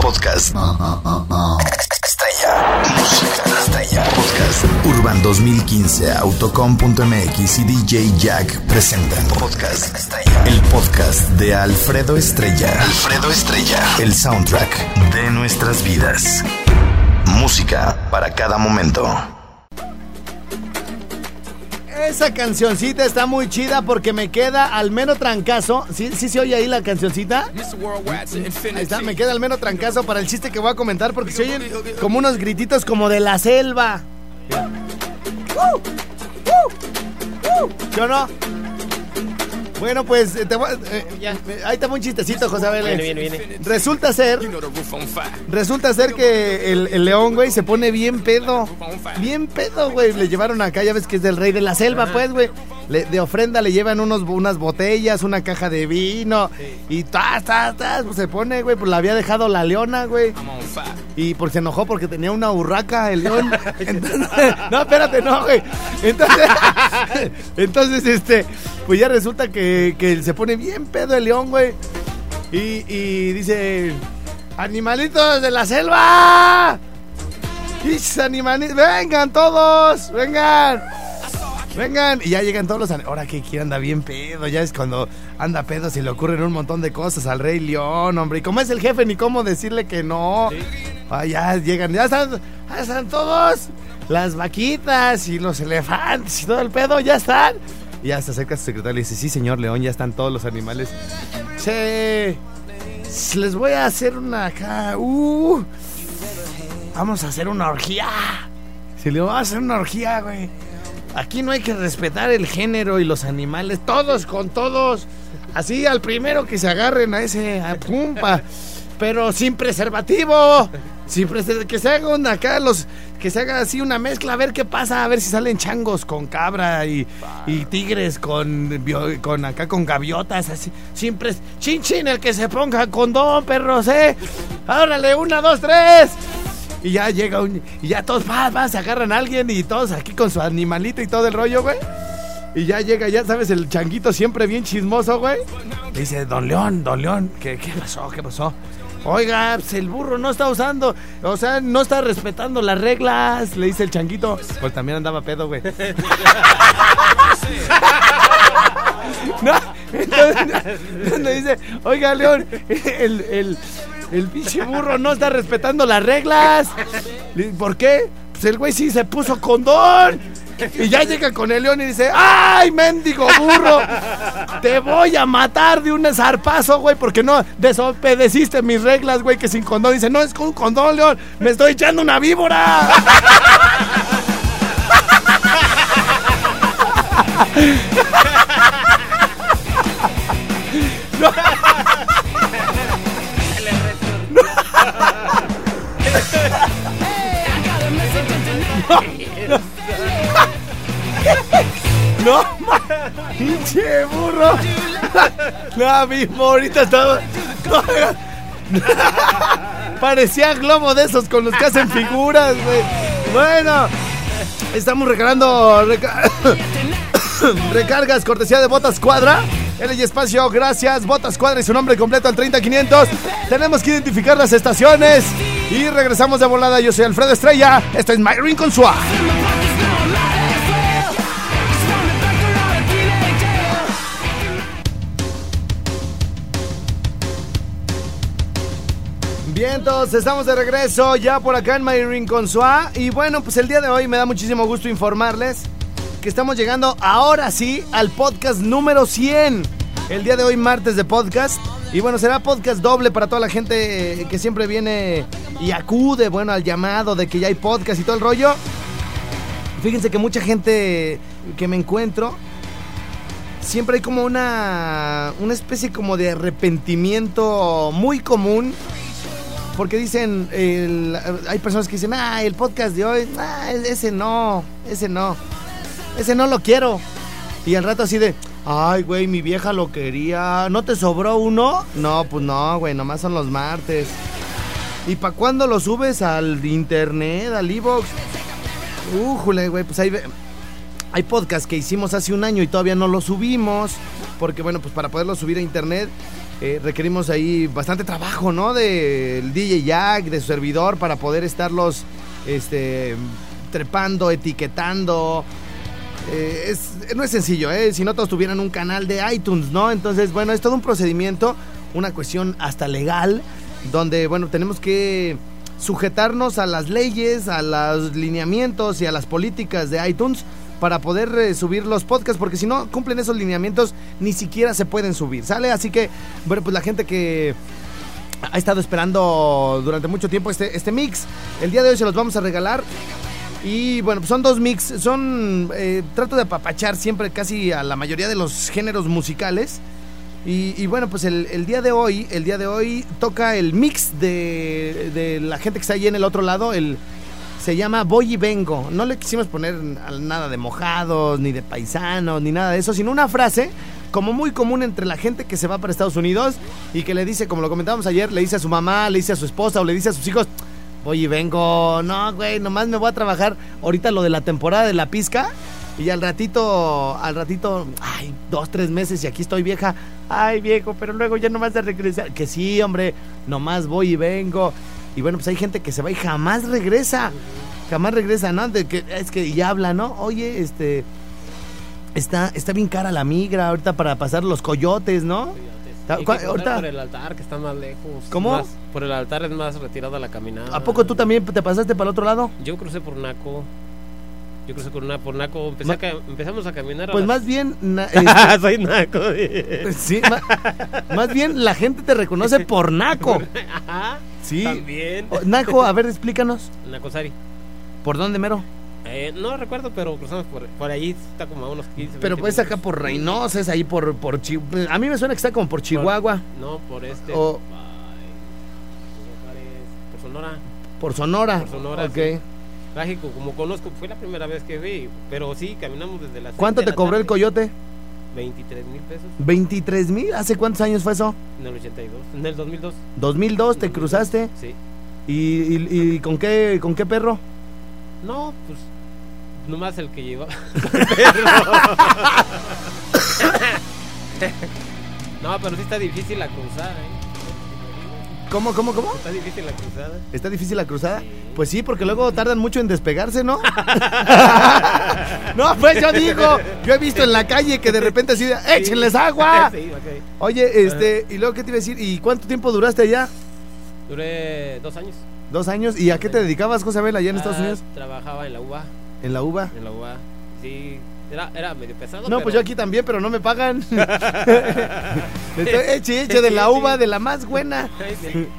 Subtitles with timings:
[0.00, 0.54] Podcast.
[2.04, 2.82] Estrella.
[2.96, 4.04] Música estrella.
[4.04, 4.64] Podcast.
[4.86, 9.26] Urban 2015, Autocom.mx y DJ Jack presentan.
[9.28, 10.44] Podcast Estrella.
[10.46, 12.70] El podcast de Alfredo Estrella.
[12.80, 13.78] Alfredo Estrella.
[14.00, 16.44] El soundtrack de nuestras vidas.
[17.26, 19.06] Música para cada momento.
[21.96, 25.86] Esa cancioncita está muy chida porque me queda al menos trancazo.
[25.94, 27.50] ¿Sí, sí se oye ahí la cancioncita?
[28.76, 31.30] Ahí está, me queda al menos trancazo para el chiste que voy a comentar porque
[31.30, 31.62] se oyen
[32.00, 34.02] como unos grititos como de la selva.
[34.50, 35.76] ¡Uh!
[35.78, 37.64] ¡Uh!
[37.64, 37.70] ¡Uh!
[37.94, 38.28] ¿Sí o no?
[39.80, 42.84] Bueno, pues eh, te voy, eh, eh, ahí está un chistecito, José Abel.
[42.86, 43.58] Viene, viene, viene.
[43.64, 44.38] Resulta ser,
[45.48, 48.66] resulta ser que el, el león, güey, se pone bien pedo.
[49.20, 50.12] Bien pedo, güey.
[50.12, 52.50] Le llevaron acá, ya ves que es del rey de la selva, pues, güey.
[52.88, 56.50] Le- de ofrenda le llevan unos, unas botellas, una caja de vino.
[56.88, 58.76] Y tas, tas, tas, pues se pone, güey.
[58.76, 60.32] Pues la había dejado la leona, güey.
[61.16, 63.50] Y porque se enojó porque tenía una urraca el león.
[63.78, 64.28] Entonces-
[64.70, 65.62] no, espérate, no, güey.
[66.02, 66.48] Entonces,
[67.56, 68.44] entonces, este,
[68.86, 71.72] pues ya resulta que, que se pone bien pedo el león, güey.
[72.52, 73.92] Y, y dice,
[74.56, 76.78] animalitos de la selva.
[77.84, 78.76] ¡Ish, animalitos!
[78.76, 80.10] ¡Vengan todos!
[80.12, 80.82] ¡Vengan!
[81.76, 82.90] Vengan, y ya llegan todos los...
[83.04, 86.52] Ahora que aquí anda bien pedo, ya es cuando anda pedo se le ocurren un
[86.52, 88.38] montón de cosas al Rey León, hombre.
[88.38, 90.50] Y como es el jefe, ni cómo decirle que no.
[91.10, 93.68] Ah, ya llegan, ya están, ya están todos.
[94.08, 97.56] Las vaquitas y los elefantes y todo el pedo, ya están.
[98.02, 100.90] Y se acerca su secretario y dice, sí, señor León, ya están todos los animales.
[101.56, 102.36] Se...
[103.36, 104.98] Les voy a hacer una acá...
[104.98, 105.64] Uh,
[106.94, 108.08] vamos a hacer una orgía.
[109.02, 110.50] Se le va a hacer una orgía, güey.
[111.14, 115.06] Aquí no hay que respetar el género y los animales, todos con todos.
[115.54, 118.42] Así al primero que se agarren a ese a pumpa,
[118.98, 120.68] pero sin preservativo.
[121.22, 122.86] Preser- que se haga una acá los
[123.20, 126.04] que se haga así una mezcla a ver qué pasa, a ver si salen changos
[126.04, 127.06] con cabra y,
[127.46, 128.82] y tigres con
[129.22, 130.70] con acá con gaviotas así.
[130.94, 134.16] Sin pres- chin chin el que se ponga condón, perros, eh.
[134.66, 136.10] Órale, una, dos, tres.
[136.82, 137.62] Y ya llega un.
[137.80, 141.00] Y ya todos va, va, se agarran a alguien y todos aquí con su animalito
[141.00, 141.76] y todo el rollo, güey.
[142.54, 145.38] Y ya llega, ya sabes, el changuito siempre bien chismoso, güey.
[145.94, 148.08] Le dice, don León, don León, ¿qué, qué pasó?
[148.10, 148.52] ¿Qué pasó?
[149.04, 153.66] Oiga, pues el burro no está usando, o sea, no está respetando las reglas, le
[153.66, 154.38] dice el changuito.
[154.60, 155.62] Pues también andaba pedo, güey.
[159.42, 159.52] No,
[159.92, 163.58] entonces, le dice, oiga, León, el, el,
[164.12, 166.68] el pinche burro no está respetando las reglas.
[167.58, 168.10] ¿Por qué?
[168.32, 170.18] Pues el güey sí se puso condón.
[170.78, 173.80] Y ya llega con el león y dice, ¡ay, mendigo burro!
[174.62, 179.48] Te voy a matar de un zarpazo, güey, porque no desobedeciste mis reglas, güey, que
[179.48, 179.94] sin condón.
[179.94, 182.88] Dice, no, es con condón, león, me estoy echando una víbora.
[202.24, 202.42] No,
[203.38, 204.58] pinche burro.
[205.76, 207.20] No, mismo, ahorita estaba.
[210.00, 212.80] Parecía globo de esos con los que hacen figuras, güey.
[213.32, 213.88] Bueno,
[214.74, 216.30] estamos regalando reca-
[217.72, 219.40] recargas cortesía de Botas Cuadra.
[219.80, 221.06] L y espacio, gracias.
[221.06, 223.08] Botas Cuadra y su nombre completo al 30500.
[223.48, 225.24] Tenemos que identificar las estaciones.
[225.70, 226.80] Y regresamos de volada.
[226.80, 227.82] Yo soy Alfredo Estrella.
[227.94, 228.94] Esto es My Ring con Suá.
[239.74, 242.92] Estamos de regreso ya por acá en My Rincón Suá.
[242.94, 245.62] Y bueno, pues el día de hoy me da muchísimo gusto informarles
[246.22, 249.62] que estamos llegando ahora sí al podcast número 100.
[250.10, 251.60] El día de hoy, martes de podcast.
[251.92, 255.26] Y bueno, será podcast doble para toda la gente eh, que siempre viene
[255.60, 258.54] y acude, bueno, al llamado de que ya hay podcast y todo el rollo.
[259.82, 261.18] Fíjense que mucha gente
[261.56, 262.36] que me encuentro
[263.60, 268.72] siempre hay como una, una especie como de arrepentimiento muy común
[269.76, 270.48] porque dicen,
[271.48, 275.36] hay personas que dicen, ah, el podcast de hoy, ah, ese no, ese no,
[276.18, 277.00] ese no lo quiero.
[277.66, 278.34] Y al rato así de,
[278.66, 281.84] ay, güey, mi vieja lo quería, ¿no te sobró uno?
[281.94, 284.08] No, pues no, güey, nomás son los martes.
[285.06, 288.06] ¿Y para cuándo lo subes al internet, al e-box?
[289.20, 290.12] Újule, güey, pues hay,
[291.12, 293.92] hay podcast que hicimos hace un año y todavía no lo subimos,
[294.38, 296.08] porque bueno, pues para poderlo subir a internet
[296.60, 298.74] eh, requerimos ahí bastante trabajo, ¿no?
[298.74, 302.04] Del DJ Jack, de su servidor, para poder estarlos
[302.46, 303.16] este,
[303.72, 305.44] trepando, etiquetando.
[306.32, 307.92] Eh, es, no es sencillo, ¿eh?
[307.92, 309.90] Si no todos tuvieran un canal de iTunes, ¿no?
[309.90, 311.56] Entonces, bueno, es todo un procedimiento,
[311.92, 313.42] una cuestión hasta legal,
[313.92, 315.36] donde, bueno, tenemos que
[315.78, 320.44] sujetarnos a las leyes, a los lineamientos y a las políticas de iTunes
[320.84, 324.84] para poder eh, subir los podcasts, porque si no cumplen esos lineamientos, ni siquiera se
[324.84, 325.72] pueden subir, ¿sale?
[325.72, 326.10] Así que,
[326.44, 327.54] bueno, pues la gente que
[328.52, 331.24] ha estado esperando durante mucho tiempo este, este mix,
[331.62, 332.84] el día de hoy se los vamos a regalar.
[333.64, 337.96] Y bueno, pues son dos mix, son, eh, trato de apapachar siempre casi a la
[337.96, 339.80] mayoría de los géneros musicales.
[340.44, 345.10] Y, bueno, pues el, día de hoy, el día de hoy toca el mix de,
[345.14, 346.98] de la gente que está ahí en el otro lado, el,
[347.64, 348.88] se llama Voy y Vengo.
[348.90, 353.10] No le quisimos poner nada de mojados, ni de paisanos, ni nada de eso, sino
[353.10, 353.70] una frase
[354.10, 356.56] como muy común entre la gente que se va para Estados Unidos
[356.92, 359.32] y que le dice, como lo comentábamos ayer, le dice a su mamá, le dice
[359.32, 360.46] a su esposa o le dice a sus hijos,
[361.06, 364.86] voy y vengo, no, güey, nomás me voy a trabajar ahorita lo de la temporada
[364.86, 365.48] de la pizca.
[365.96, 369.94] Y al ratito, al ratito, ay, dos, tres meses y aquí estoy vieja.
[370.28, 372.32] Ay, viejo, pero luego ya nomás de regresar.
[372.34, 373.14] Que sí, hombre,
[373.46, 374.74] nomás voy y vengo.
[375.16, 377.32] Y bueno, pues hay gente que se va y jamás regresa.
[377.90, 378.68] Jamás regresa, ¿no?
[378.68, 380.14] De que, es que ya habla, ¿no?
[380.18, 381.04] Oye, este.
[382.14, 385.52] Está, está bien cara la migra ahorita para pasar los coyotes, ¿no?
[386.08, 386.76] ahorita...
[386.76, 388.24] Por el altar, que está más lejos.
[388.30, 388.62] ¿Cómo?
[388.92, 390.76] por el altar es más retirada la caminada.
[390.76, 392.50] ¿A poco tú también te pasaste para el otro lado?
[392.62, 393.64] Yo crucé por Naco.
[394.66, 395.74] Yo crucé por, Naco.
[396.28, 397.10] empezamos a caminar.
[397.10, 397.76] pues más bien.
[398.14, 399.20] Este, Soy Naco.
[399.96, 400.22] sí,
[401.14, 403.42] más bien la gente te reconoce por Naco.
[403.86, 404.18] Ajá.
[404.42, 404.64] Sí.
[404.64, 405.28] También.
[405.44, 406.70] Naco, a ver, explícanos.
[406.90, 407.32] Nacosari.
[408.02, 408.62] ¿Por dónde, mero?
[409.06, 412.18] Eh, no recuerdo, pero cruzamos por, por ahí, está como a unos 15.
[412.20, 414.40] Pero pues acá por Reynosa, es ahí por, por
[414.88, 416.40] A mí me suena que está como por Chihuahua.
[416.58, 417.32] no, por este.
[417.34, 417.60] O...
[420.10, 420.58] por Sonora.
[421.00, 421.58] Por Sonora.
[421.60, 422.04] Por Sonora.
[422.04, 422.18] Ok.
[422.94, 426.52] Mágico, como conozco, fue la primera vez que vi, pero sí, caminamos desde la.
[426.52, 427.70] ¿Cuánto te cobró el coyote?
[428.36, 429.26] 23 mil pesos.
[429.44, 430.32] ¿23 mil?
[430.34, 431.34] ¿Hace cuántos años fue eso?
[431.60, 432.94] En el 82, en el 2002.
[433.20, 434.48] ¿2002 te cruzaste?
[434.60, 434.72] Sí.
[435.26, 437.40] ¿Y, con, qué, con qué perro?
[438.24, 438.78] No, pues
[439.68, 440.46] nomás el que lleva.
[445.42, 447.23] no, pero sí está difícil la cruzada, ¿eh?
[448.54, 449.12] ¿Cómo, cómo, cómo?
[449.16, 450.20] Está difícil la cruzada.
[450.32, 451.22] ¿Está difícil la cruzada?
[451.56, 453.58] Pues sí, porque luego tardan mucho en despegarse, ¿no?
[455.56, 459.16] no, pues yo digo, yo he visto en la calle que de repente así, ¡échenles
[459.16, 459.72] agua!
[460.38, 461.98] Oye, este, ¿y luego qué te iba a decir?
[461.98, 463.28] ¿Y cuánto tiempo duraste allá?
[464.08, 465.16] Duré dos años.
[465.50, 465.98] ¿Dos años?
[465.98, 467.82] ¿Y a qué te dedicabas, José Abel, allá en Estados ah, Unidos?
[467.92, 468.84] Trabajaba en la UBA.
[469.24, 469.70] ¿En la UBA?
[469.76, 470.16] En la UBA,
[470.62, 471.00] sí.
[471.34, 472.28] Era, era medio pesado.
[472.28, 473.84] No, pues yo aquí también, pero no me pagan.
[475.58, 477.90] eche, eche de la uva, de la más buena.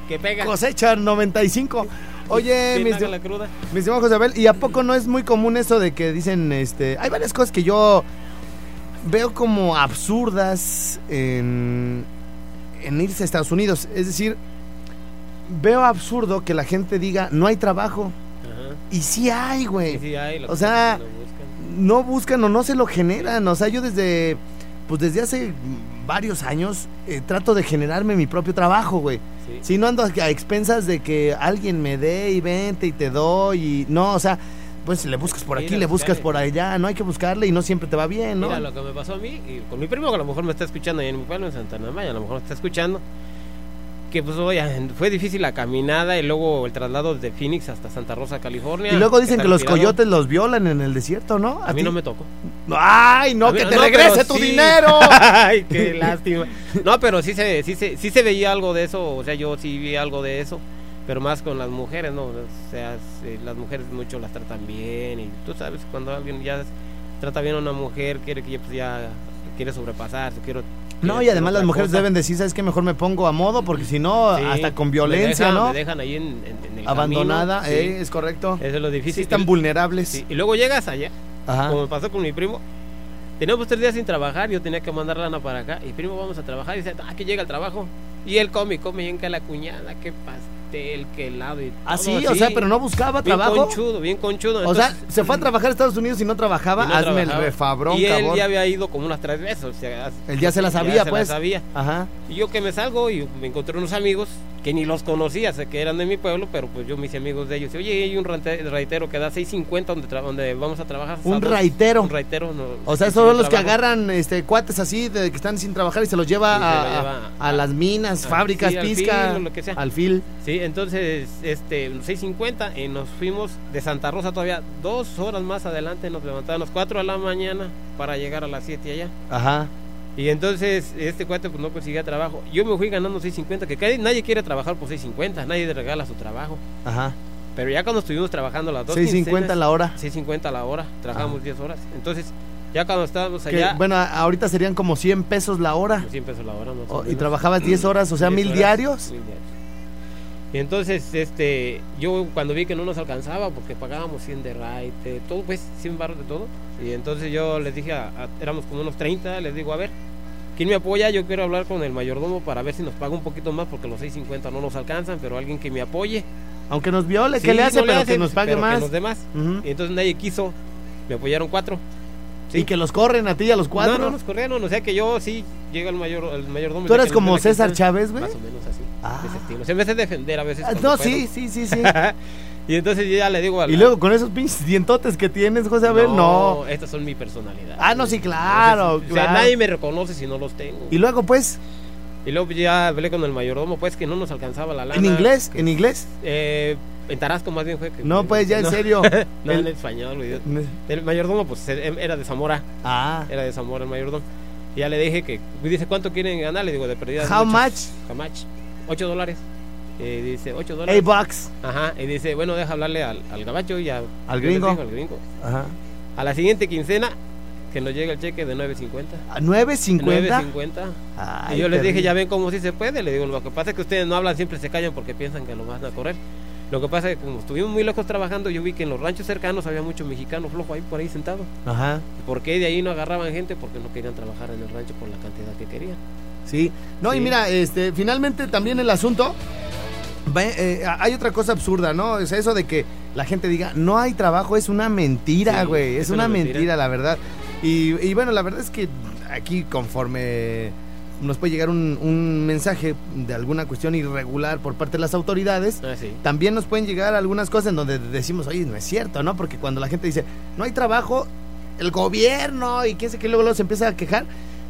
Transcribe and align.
que 0.06 0.18
pega. 0.18 0.44
Cosecha 0.44 0.94
95. 0.94 1.86
Oye, 2.28 2.82
mis, 2.84 3.00
la 3.00 3.18
cruda? 3.18 3.48
mis 3.72 3.88
José 3.88 4.14
Abel, 4.14 4.36
¿y 4.36 4.46
a 4.46 4.52
poco 4.52 4.82
no 4.82 4.94
es 4.94 5.06
muy 5.06 5.22
común 5.22 5.56
eso 5.56 5.78
de 5.78 5.92
que 5.92 6.12
dicen, 6.12 6.52
este, 6.52 6.98
hay 7.00 7.08
varias 7.08 7.32
cosas 7.32 7.50
que 7.50 7.62
yo 7.62 8.04
veo 9.06 9.32
como 9.32 9.76
absurdas 9.76 11.00
en, 11.08 12.04
en 12.82 13.00
irse 13.00 13.22
a 13.22 13.24
Estados 13.24 13.52
Unidos? 13.52 13.88
Es 13.94 14.06
decir, 14.06 14.36
veo 15.62 15.82
absurdo 15.82 16.44
que 16.44 16.52
la 16.52 16.64
gente 16.64 16.98
diga, 16.98 17.30
no 17.32 17.46
hay 17.46 17.56
trabajo. 17.56 18.12
Y 18.90 19.00
sí 19.00 19.30
hay, 19.30 19.64
güey. 19.64 19.98
Sí, 19.98 20.14
hay, 20.14 20.44
o 20.44 20.56
sea, 20.56 20.98
no 20.98 21.04
buscan 22.02 22.42
o 22.44 22.48
no 22.48 22.62
se 22.62 22.74
lo 22.74 22.86
generan. 22.86 23.46
O 23.48 23.54
sea, 23.54 23.68
yo 23.68 23.82
desde, 23.82 24.36
pues 24.88 25.00
desde 25.00 25.22
hace 25.22 25.52
varios 26.06 26.42
años 26.42 26.86
eh, 27.06 27.20
trato 27.26 27.54
de 27.54 27.62
generarme 27.62 28.16
mi 28.16 28.26
propio 28.26 28.54
trabajo, 28.54 28.98
güey. 28.98 29.20
Si 29.60 29.78
no 29.78 29.86
ando 29.86 30.02
a 30.02 30.30
expensas 30.30 30.86
de 30.86 31.00
que 31.00 31.34
alguien 31.38 31.80
me 31.80 31.98
dé 31.98 32.32
y 32.32 32.40
vente 32.40 32.86
y 32.88 32.92
te 32.92 33.10
doy 33.10 33.62
y 33.62 33.86
no, 33.88 34.14
o 34.14 34.18
sea, 34.18 34.38
pues 34.84 35.04
le 35.04 35.16
buscas 35.16 35.44
por 35.44 35.58
aquí, 35.58 35.76
le 35.76 35.86
buscas 35.86 36.18
por 36.18 36.36
allá, 36.36 36.78
no 36.78 36.88
hay 36.88 36.94
que 36.94 37.04
buscarle 37.04 37.46
y 37.46 37.52
no 37.52 37.62
siempre 37.62 37.88
te 37.88 37.96
va 37.96 38.06
bien, 38.06 38.40
¿no? 38.40 38.48
Mira 38.48 38.60
lo 38.60 38.74
que 38.74 38.80
me 38.80 38.92
pasó 38.92 39.14
a 39.14 39.18
mí 39.18 39.40
y 39.46 39.62
con 39.70 39.78
mi 39.78 39.86
primo 39.86 40.08
que 40.08 40.14
a 40.16 40.18
lo 40.18 40.24
mejor 40.24 40.44
me 40.44 40.52
está 40.52 40.64
escuchando 40.64 41.02
ahí 41.02 41.08
en 41.08 41.18
mi 41.18 41.24
pueblo 41.24 41.46
en 41.46 41.52
Santana 41.52 41.90
Maya, 41.92 42.10
a 42.10 42.14
lo 42.14 42.20
mejor 42.20 42.36
me 42.36 42.42
está 42.42 42.54
escuchando 42.54 43.00
que 44.10 44.22
pues 44.22 44.36
oye, 44.36 44.62
fue 44.96 45.10
difícil 45.10 45.42
la 45.42 45.52
caminada 45.52 46.18
y 46.18 46.22
luego 46.22 46.66
el 46.66 46.72
traslado 46.72 47.14
desde 47.14 47.32
Phoenix 47.32 47.68
hasta 47.68 47.90
Santa 47.90 48.14
Rosa, 48.14 48.40
California. 48.40 48.92
Y 48.92 48.96
luego 48.96 49.20
dicen 49.20 49.40
que 49.40 49.48
los 49.48 49.64
coyotes 49.64 50.06
los 50.06 50.28
violan 50.28 50.66
en 50.66 50.80
el 50.80 50.94
desierto, 50.94 51.38
¿no? 51.38 51.60
A, 51.64 51.72
mí 51.72 51.82
no 51.82 51.92
me 51.92 52.02
tocó. 52.02 52.24
Ay, 52.70 53.34
no, 53.34 53.52
que 53.52 53.64
te 53.64 53.76
regrese 53.76 54.24
tu 54.24 54.34
dinero. 54.34 54.98
Ay, 55.10 55.66
qué 55.68 55.94
lástima. 55.94 56.46
No, 56.84 56.98
pero 57.00 57.22
sí 57.22 57.34
se, 57.34 57.62
sí, 57.62 57.74
se, 57.74 57.96
sí 57.96 58.10
se 58.10 58.22
veía 58.22 58.52
algo 58.52 58.72
de 58.74 58.84
eso, 58.84 59.16
o 59.16 59.24
sea, 59.24 59.34
yo 59.34 59.56
sí 59.58 59.78
vi 59.78 59.96
algo 59.96 60.22
de 60.22 60.40
eso, 60.40 60.60
pero 61.06 61.20
más 61.20 61.42
con 61.42 61.58
las 61.58 61.68
mujeres, 61.68 62.12
¿no? 62.12 62.24
O 62.24 62.32
sea, 62.70 62.96
las 63.44 63.56
mujeres 63.56 63.86
mucho 63.92 64.18
las 64.18 64.32
tratan 64.32 64.66
bien 64.66 65.20
y 65.20 65.30
tú 65.44 65.54
sabes, 65.54 65.80
cuando 65.90 66.14
alguien 66.14 66.42
ya 66.42 66.62
trata 67.20 67.40
bien 67.40 67.56
a 67.56 67.58
una 67.58 67.72
mujer, 67.72 68.18
quiere 68.18 68.42
que 68.42 68.58
pues, 68.58 68.72
ya 68.72 69.08
quiere 69.56 69.72
sobrepasar, 69.72 70.32
quiero 70.44 70.62
no, 71.02 71.22
y 71.22 71.28
además 71.28 71.52
las 71.52 71.64
mujeres 71.64 71.90
deben 71.90 72.14
decir, 72.14 72.36
¿sabes 72.36 72.54
qué? 72.54 72.62
Mejor 72.62 72.82
me 72.82 72.94
pongo 72.94 73.26
a 73.26 73.32
modo 73.32 73.62
porque 73.62 73.84
si 73.84 73.98
no, 73.98 74.30
hasta 74.30 74.74
con 74.74 74.90
violencia, 74.90 75.52
¿no? 75.52 75.68
Me 75.68 75.78
dejan 75.78 76.00
ahí 76.00 76.16
en, 76.16 76.42
el 76.78 76.88
Abandonada, 76.88 77.68
eh, 77.70 78.00
es 78.00 78.10
correcto. 78.10 78.58
Eso 78.62 78.76
es 78.76 78.82
lo 78.82 78.90
difícil. 78.90 79.22
están 79.22 79.44
vulnerables. 79.44 80.24
Y 80.28 80.34
luego 80.34 80.54
llegas 80.54 80.88
allá, 80.88 81.10
como 81.46 81.82
me 81.82 81.88
pasó 81.88 82.10
con 82.10 82.22
mi 82.22 82.32
primo. 82.32 82.60
Teníamos 83.38 83.68
tres 83.68 83.80
días 83.80 83.94
sin 83.94 84.06
trabajar, 84.06 84.48
yo 84.48 84.62
tenía 84.62 84.80
que 84.80 84.90
mandar 84.90 85.18
lana 85.18 85.40
para 85.40 85.60
acá. 85.60 85.80
Y 85.86 85.92
primo, 85.92 86.16
vamos 86.16 86.38
a 86.38 86.42
trabajar. 86.42 86.76
Y 86.76 86.78
dice, 86.82 86.94
ah, 87.06 87.14
que 87.14 87.26
llega 87.26 87.42
el 87.42 87.48
trabajo. 87.48 87.86
Y 88.24 88.38
él 88.38 88.50
come, 88.50 88.78
come, 88.78 89.04
y 89.04 89.08
enca 89.08 89.28
la 89.28 89.40
cuñada, 89.40 89.94
¿qué 90.02 90.12
pasa? 90.12 90.55
Pastel, 90.66 91.06
que 91.14 91.28
helado 91.28 91.62
y 91.62 91.72
Ah, 91.84 91.96
todo 91.96 92.04
sí, 92.04 92.26
o 92.26 92.30
así. 92.30 92.38
sea, 92.38 92.50
pero 92.54 92.68
no 92.68 92.78
buscaba 92.78 93.22
Bien 93.22 93.36
trabajo. 93.36 93.66
conchudo, 93.66 94.00
bien 94.00 94.16
conchudo. 94.16 94.68
O 94.68 94.74
sea, 94.74 94.88
entonces- 94.88 95.14
se 95.14 95.24
fue 95.24 95.36
a 95.36 95.38
trabajar 95.38 95.68
a 95.68 95.70
Estados 95.72 95.96
Unidos 95.96 96.20
y 96.20 96.24
no 96.24 96.36
trabajaba. 96.36 96.84
y 96.84 96.88
no 96.88 96.94
Hazme 96.94 97.10
el 97.22 97.28
trabajaba. 97.28 97.44
refabrón, 97.44 97.98
Y 97.98 98.04
él 98.06 98.12
cabrón. 98.12 98.36
ya 98.36 98.44
había 98.44 98.66
ido 98.66 98.88
como 98.88 99.06
unas 99.06 99.20
tres 99.20 99.40
veces. 99.40 99.64
O 99.64 99.72
sea, 99.72 100.10
Él 100.28 100.38
ya 100.40 100.50
se 100.52 100.62
la 100.62 100.68
ya 100.68 100.78
sabía, 100.78 101.04
se 101.04 101.10
pues. 101.10 101.28
sabía. 101.28 101.62
Ajá. 101.74 102.06
Y 102.28 102.34
yo 102.34 102.48
que 102.50 102.60
me 102.60 102.72
salgo 102.72 103.10
y 103.10 103.26
me 103.40 103.46
encontré 103.48 103.76
unos 103.78 103.92
amigos 103.92 104.28
que 104.66 104.74
ni 104.74 104.84
los 104.84 105.04
conocía, 105.04 105.52
sé 105.52 105.66
que 105.66 105.80
eran 105.80 105.96
de 105.96 106.06
mi 106.06 106.16
pueblo, 106.16 106.48
pero 106.50 106.66
pues 106.66 106.88
yo 106.88 106.96
me 106.96 107.06
hice 107.06 107.18
amigos 107.18 107.48
de 107.48 107.54
ellos. 107.58 107.72
Y, 107.72 107.76
Oye, 107.76 108.02
hay 108.02 108.16
un 108.16 108.24
raitero 108.24 109.08
que 109.08 109.16
da 109.20 109.30
6.50 109.30 109.84
donde, 109.86 110.08
tra- 110.08 110.22
donde 110.22 110.54
vamos 110.54 110.80
a 110.80 110.84
trabajar. 110.86 111.18
Un 111.22 111.34
sábados". 111.34 111.50
raitero. 111.50 112.02
Un 112.02 112.10
raitero. 112.10 112.52
No, 112.52 112.64
O 112.84 112.96
sea, 112.96 113.06
esos 113.06 113.24
son 113.28 113.38
los 113.38 113.48
que 113.48 113.56
agarran 113.56 114.10
este 114.10 114.42
cuates 114.42 114.80
así 114.80 115.08
de 115.08 115.30
que 115.30 115.36
están 115.36 115.56
sin 115.56 115.72
trabajar 115.72 116.02
y 116.02 116.06
se 116.06 116.16
los 116.16 116.26
lleva, 116.26 116.58
se 116.58 116.64
a, 116.64 116.82
lo 116.82 116.96
lleva 116.98 117.30
a- 117.38 117.48
a 117.48 117.52
las 117.52 117.70
minas, 117.70 118.26
a- 118.26 118.28
fábricas, 118.28 118.72
sí, 118.72 118.78
al 118.78 118.86
pizca, 118.88 119.26
fil 119.28 119.36
o 119.36 119.38
lo 119.38 119.52
que 119.52 119.62
sea. 119.62 119.74
al 119.74 119.92
fil. 119.92 120.22
Sí, 120.44 120.58
entonces, 120.60 121.28
este, 121.44 121.88
6.50 122.02 122.72
y 122.76 122.88
nos 122.88 123.08
fuimos 123.20 123.52
de 123.72 123.80
Santa 123.80 124.10
Rosa 124.10 124.32
todavía 124.32 124.62
dos 124.82 125.20
horas 125.20 125.42
más 125.42 125.64
adelante, 125.64 126.10
nos 126.10 126.24
levantábamos 126.24 126.70
4 126.72 126.98
de 126.98 127.04
la 127.04 127.18
mañana 127.18 127.68
para 127.96 128.16
llegar 128.16 128.42
a 128.42 128.48
las 128.48 128.64
7 128.64 128.90
allá. 128.90 129.08
Ajá. 129.30 129.68
Y 130.16 130.30
entonces 130.30 130.94
este 130.98 131.26
cuate 131.26 131.50
pues 131.50 131.60
no 131.60 131.68
conseguía 131.70 132.02
trabajo. 132.02 132.42
Yo 132.52 132.64
me 132.64 132.76
fui 132.76 132.88
ganando 132.88 133.20
6.50, 133.20 133.66
que 133.66 133.76
casi 133.76 133.98
nadie 133.98 134.22
quiere 134.22 134.42
trabajar 134.42 134.74
por 134.76 134.88
6.50, 134.88 135.46
nadie 135.46 135.66
le 135.66 135.74
regala 135.74 136.06
su 136.06 136.14
trabajo. 136.14 136.56
Ajá. 136.84 137.12
Pero 137.54 137.70
ya 137.70 137.82
cuando 137.84 138.00
estuvimos 138.00 138.30
trabajando 138.30 138.72
las 138.72 138.86
dos 138.86 138.96
6.50 138.96 139.54
la 139.54 139.68
hora. 139.70 139.92
6.50 139.98 140.50
la 140.50 140.64
hora, 140.64 140.86
trabajamos 141.02 141.36
Ajá. 141.36 141.44
10 141.44 141.60
horas. 141.60 141.78
Entonces, 141.94 142.26
ya 142.74 142.84
cuando 142.84 143.04
estábamos 143.04 143.42
Que, 143.42 143.56
allá, 143.56 143.74
bueno, 143.74 143.94
a- 143.94 144.04
ahorita 144.20 144.48
serían 144.48 144.74
como 144.74 144.96
100 144.96 145.22
pesos 145.22 145.60
la 145.60 145.74
hora. 145.74 145.98
pues, 146.00 146.12
100 146.12 146.24
pesos 146.24 146.44
la 146.46 146.52
hora. 146.54 146.72
más 146.72 146.90
o 146.90 146.98
O- 146.98 147.06
y 147.10 147.14
trabajabas 147.14 147.62
10 147.62 147.84
horas, 147.84 148.10
o 148.12 148.16
sea, 148.16 148.28
10 148.28 148.36
mil 148.46 148.54
diarios. 148.54 149.10
mil 149.10 149.20
diarios. 149.22 149.46
Y 150.52 150.58
entonces, 150.58 151.12
este, 151.14 151.80
yo 151.98 152.26
cuando 152.32 152.54
vi 152.54 152.64
que 152.66 152.74
no 152.76 152.84
nos 152.84 152.96
alcanzaba, 152.98 153.50
porque 153.50 153.74
pagábamos 153.74 154.22
100 154.22 154.42
de 154.42 154.54
raite, 154.54 155.20
todo, 155.28 155.42
pues, 155.42 155.60
100 155.80 155.98
barros 155.98 156.16
de 156.18 156.24
todo. 156.24 156.46
Y 156.84 156.92
entonces 156.92 157.32
yo 157.32 157.58
les 157.58 157.74
dije, 157.74 157.92
a- 157.92 158.08
a- 158.08 158.28
éramos 158.42 158.64
como 158.66 158.82
unos 158.82 158.96
30, 158.96 159.40
les 159.40 159.54
digo, 159.54 159.72
a 159.72 159.76
ver, 159.76 159.90
¿quién 160.56 160.68
me 160.68 160.74
apoya? 160.74 161.10
Yo 161.10 161.24
quiero 161.26 161.42
hablar 161.44 161.64
con 161.64 161.82
el 161.82 161.92
mayordomo 161.92 162.40
para 162.40 162.62
ver 162.62 162.74
si 162.74 162.82
nos 162.82 162.92
paga 162.94 163.14
un 163.14 163.22
poquito 163.22 163.52
más, 163.52 163.66
porque 163.68 163.88
los 163.88 164.00
6.50 164.00 164.50
no 164.52 164.60
nos 164.60 164.76
alcanzan, 164.76 165.18
pero 165.20 165.38
alguien 165.38 165.58
que 165.58 165.70
me 165.70 165.80
apoye. 165.80 166.24
Aunque 166.68 166.90
nos 166.90 167.06
viole, 167.06 167.38
Sí, 167.40 167.46
que 167.46 167.54
le 167.54 167.62
hace, 167.62 167.80
no 167.80 167.86
pero 167.86 167.98
hace, 168.00 168.12
que 168.12 168.18
nos 168.18 168.32
pague 168.32 168.52
pero 168.52 168.60
más. 168.60 168.74
Que 168.74 168.80
los 168.80 168.90
demás. 168.90 169.18
Y 169.64 169.70
entonces 169.70 169.94
nadie 169.94 170.14
quiso, 170.14 170.52
me 171.08 171.14
apoyaron 171.14 171.48
cuatro. 171.48 171.78
Sí. 172.52 172.58
Y 172.58 172.64
que 172.64 172.76
los 172.76 172.92
corren 172.92 173.26
a 173.26 173.36
ti 173.36 173.44
y 173.44 173.50
a 173.50 173.56
los 173.56 173.68
cuatro. 173.68 173.98
No, 173.98 174.04
no 174.04 174.10
nos 174.12 174.22
corrieron, 174.22 174.62
o 174.62 174.68
sea 174.68 174.80
que 174.80 174.94
yo 174.94 175.18
sí 175.18 175.44
llega 175.72 175.90
el 175.90 175.96
mayor 175.96 176.32
el 176.34 176.46
mayordomo. 176.46 176.86
Tú 176.86 176.94
eres 176.94 177.12
como 177.12 177.38
César. 177.38 177.72
Chávez, 177.72 178.12
güey. 178.12 178.22
Más 178.22 178.34
o 178.34 178.38
menos 178.38 178.64
así, 178.68 178.80
Ah. 179.02 179.18
de 179.22 179.28
ese 179.28 179.36
estilo. 179.38 179.64
Se 179.64 179.74
me 179.74 179.82
hace 179.82 179.94
defender 179.96 180.38
a 180.38 180.44
veces. 180.44 180.64
Ah, 180.64 180.72
No, 180.74 180.80
puedo. 180.80 180.98
sí, 180.98 181.26
sí, 181.32 181.48
sí, 181.48 181.66
sí. 181.66 181.80
y 182.68 182.74
entonces 182.74 183.06
yo 183.08 183.16
ya 183.16 183.30
le 183.30 183.40
digo 183.40 183.60
a 183.60 183.66
la- 183.66 183.72
y 183.72 183.76
luego 183.76 183.98
con 183.98 184.12
esos 184.12 184.30
pinches 184.30 184.64
dientotes 184.66 185.16
que 185.16 185.28
tienes, 185.28 185.68
José 185.68 185.88
Abel, 185.88 186.14
no. 186.14 186.66
Estas 186.68 186.90
son 186.90 187.04
mi 187.04 187.14
personalidad. 187.14 187.76
Ah, 187.78 187.94
no, 187.94 188.06
sí, 188.06 188.18
claro, 188.20 188.94
Entonces, 188.94 189.12
O 189.12 189.14
sea, 189.14 189.32
nadie 189.32 189.56
me 189.56 189.66
reconoce 189.66 190.14
si 190.14 190.26
no 190.26 190.38
los 190.38 190.52
tengo. 190.52 190.88
Y 190.90 190.98
luego, 190.98 191.22
pues, 191.22 191.58
Y 192.24 192.32
luego 192.32 192.50
ya 192.50 192.88
hablé 192.88 193.08
con 193.10 193.22
el 193.22 193.32
mayordomo, 193.32 193.76
pues 193.76 193.96
que 193.96 194.06
no 194.06 194.16
nos 194.16 194.30
alcanzaba 194.32 194.74
la 194.74 194.84
lana. 194.84 194.98
en 194.98 195.04
inglés, 195.04 195.50
en 195.54 195.68
inglés. 195.68 196.08
Eh, 196.24 196.76
en 197.08 197.18
Tarasco 197.20 197.52
más 197.52 197.64
bien 197.64 197.78
fue 197.78 197.92
que... 197.92 198.02
No, 198.02 198.24
pues, 198.24 198.48
ya 198.48 198.56
en 198.58 198.62
No, 198.64 198.70
serio. 198.70 199.02
no, 199.44 199.52
El- 199.52 199.60
en 199.60 199.66
español, 199.68 200.16
güey. 200.16 200.40
El 200.88 201.02
mayordomo, 201.02 201.44
pues 201.46 201.68
era 201.68 202.16
de 202.16 202.24
Zamora. 202.24 202.62
Ah, 202.82 203.24
Era 203.30 203.42
de 203.44 203.52
Zamora 203.52 203.84
el 203.84 203.90
mayordomo. 203.90 204.24
Y 204.74 204.80
ya 204.80 204.88
le 204.88 204.98
dije 204.98 205.22
que, 205.22 205.38
dice, 205.62 205.86
¿cuánto 205.86 206.12
quieren 206.12 206.40
ganar? 206.40 206.64
Le 206.64 206.72
digo, 206.72 206.88
de 206.88 206.96
perdida. 206.96 207.26
how 207.30 207.44
much? 207.46 207.74
How 208.08 208.16
much? 208.16 208.40
8 208.88 209.06
dólares. 209.06 209.36
Eh, 209.98 210.22
dice, 210.24 210.52
8 210.52 210.72
A 210.72 210.76
dólares. 210.76 211.02
bucks. 211.04 211.50
Ajá. 211.62 211.94
Y 211.98 212.06
dice, 212.06 212.34
bueno, 212.34 212.54
deja 212.54 212.72
hablarle 212.72 213.02
al, 213.02 213.20
al 213.32 213.44
gabacho 213.44 213.78
y 213.78 213.88
a- 213.88 214.02
Al 214.28 214.40
gringo. 214.40 214.68
digo, 214.70 214.82
al 214.82 214.90
gringo. 214.90 215.18
Ajá. 215.42 215.64
A 216.16 216.24
la 216.24 216.34
siguiente 216.34 216.68
quincena, 216.68 217.10
que 217.72 217.80
nos 217.80 217.92
llega 217.94 218.12
el 218.12 218.20
cheque 218.20 218.44
de 218.46 218.54
9.50. 218.54 219.04
¿A 219.30 219.40
9.50? 219.40 220.02
9.50. 220.02 220.70
Ay, 221.18 221.56
Y 221.56 221.60
yo 221.60 221.68
les 221.68 221.82
dije, 221.82 222.00
ya 222.02 222.12
ven 222.12 222.28
cómo 222.28 222.50
sí 222.50 222.60
se 222.60 222.72
puede. 222.72 223.02
Le 223.02 223.12
digo, 223.12 223.26
lo 223.26 223.42
que 223.42 223.50
pasa 223.50 223.70
es 223.70 223.76
que 223.76 223.82
ustedes 223.82 224.06
no 224.06 224.16
hablan, 224.16 224.36
siempre 224.36 224.58
se 224.58 224.70
callan 224.70 224.92
porque 224.92 225.14
piensan 225.14 225.46
que 225.46 225.54
lo 225.54 225.64
van 225.66 225.84
a 225.84 225.90
correr. 225.90 226.14
Lo 226.70 226.80
que 226.80 226.88
pasa 226.88 227.10
es 227.10 227.16
que 227.16 227.22
como 227.24 227.38
estuvimos 227.38 227.70
muy 227.70 227.84
lejos 227.84 228.04
trabajando, 228.06 228.50
yo 228.50 228.60
vi 228.62 228.72
que 228.72 228.82
en 228.82 228.88
los 228.90 228.98
ranchos 228.98 229.24
cercanos 229.26 229.66
había 229.66 229.82
mucho 229.82 230.04
mexicano 230.04 230.48
flojo 230.48 230.74
ahí 230.74 230.80
por 230.88 230.98
ahí 231.00 231.08
sentado. 231.08 231.44
Ajá. 231.64 232.00
¿Por 232.26 232.40
qué 232.42 232.58
de 232.58 232.66
ahí 232.66 232.82
no 232.82 232.90
agarraban 232.90 233.30
gente? 233.32 233.54
Porque 233.56 233.78
no 233.78 233.92
querían 233.92 234.14
trabajar 234.14 234.50
en 234.50 234.60
el 234.62 234.68
rancho 234.70 234.92
por 234.94 235.08
la 235.08 235.16
cantidad 235.18 235.52
que 235.58 235.66
querían. 235.66 235.96
Sí. 236.44 236.72
No, 237.02 237.12
y 237.14 237.20
mira, 237.20 237.48
este, 237.50 237.92
finalmente 237.92 238.46
también 238.48 238.80
el 238.80 238.88
asunto. 238.90 239.34
Eh, 240.34 240.84
hay 240.98 241.14
otra 241.14 241.30
cosa 241.32 241.52
absurda, 241.52 241.92
¿no? 241.92 242.12
O 242.12 242.26
sea, 242.26 242.38
eso 242.38 242.54
de 242.54 242.64
que 242.64 242.84
la 243.14 243.24
gente 243.24 243.48
diga, 243.48 243.72
no 243.74 243.98
hay 243.98 244.12
trabajo, 244.14 244.56
es 244.56 244.68
una 244.68 244.88
mentira, 244.88 245.60
Sí, 245.62 245.66
güey. 245.66 245.96
es, 245.96 246.02
es 246.04 246.10
una 246.10 246.24
una 246.24 246.28
mentira. 246.32 246.54
mentira. 246.54 246.76
la 246.76 246.88
verdad. 246.88 247.18
Y, 247.62 247.94
y 248.06 248.14
bueno, 248.14 248.32
la 248.32 248.42
verdad 248.42 248.60
es 248.60 248.70
que 248.70 248.88
aquí 249.30 249.64
conforme 249.64 250.70
nos 251.22 251.38
puede 251.38 251.50
llegar 251.52 251.70
un, 251.70 251.98
un 252.02 252.44
mensaje 252.44 252.94
de 253.14 253.32
alguna 253.32 253.64
cuestión 253.64 253.94
irregular 253.94 254.58
por 254.58 254.74
parte 254.74 254.92
de 254.92 254.98
las 254.98 255.14
autoridades, 255.14 255.80
Ah, 255.82 255.94
sí. 255.98 256.12
también 256.22 256.54
nos 256.54 256.66
pueden 256.66 256.86
llegar 256.86 257.14
algunas 257.14 257.48
cosas 257.48 257.70
en 257.70 257.76
donde 257.76 257.98
decimos, 257.98 258.46
oye, 258.46 258.66
no 258.66 258.76
es 258.76 258.84
cierto, 258.84 259.22
¿no? 259.22 259.34
Porque 259.36 259.56
cuando 259.56 259.80
la 259.80 259.88
gente 259.88 260.06
dice, 260.08 260.24
no 260.58 260.64
hay 260.64 260.72
trabajo, 260.72 261.26
el 261.78 261.90
gobierno 261.90 262.84
y 262.84 262.96
quién 262.96 263.10
sé 263.10 263.18
qué, 263.18 263.28
luego, 263.28 263.42
luego 263.42 263.54
se 263.54 263.62
empieza 263.62 263.88
a 263.88 263.96
quejar. 263.96 264.26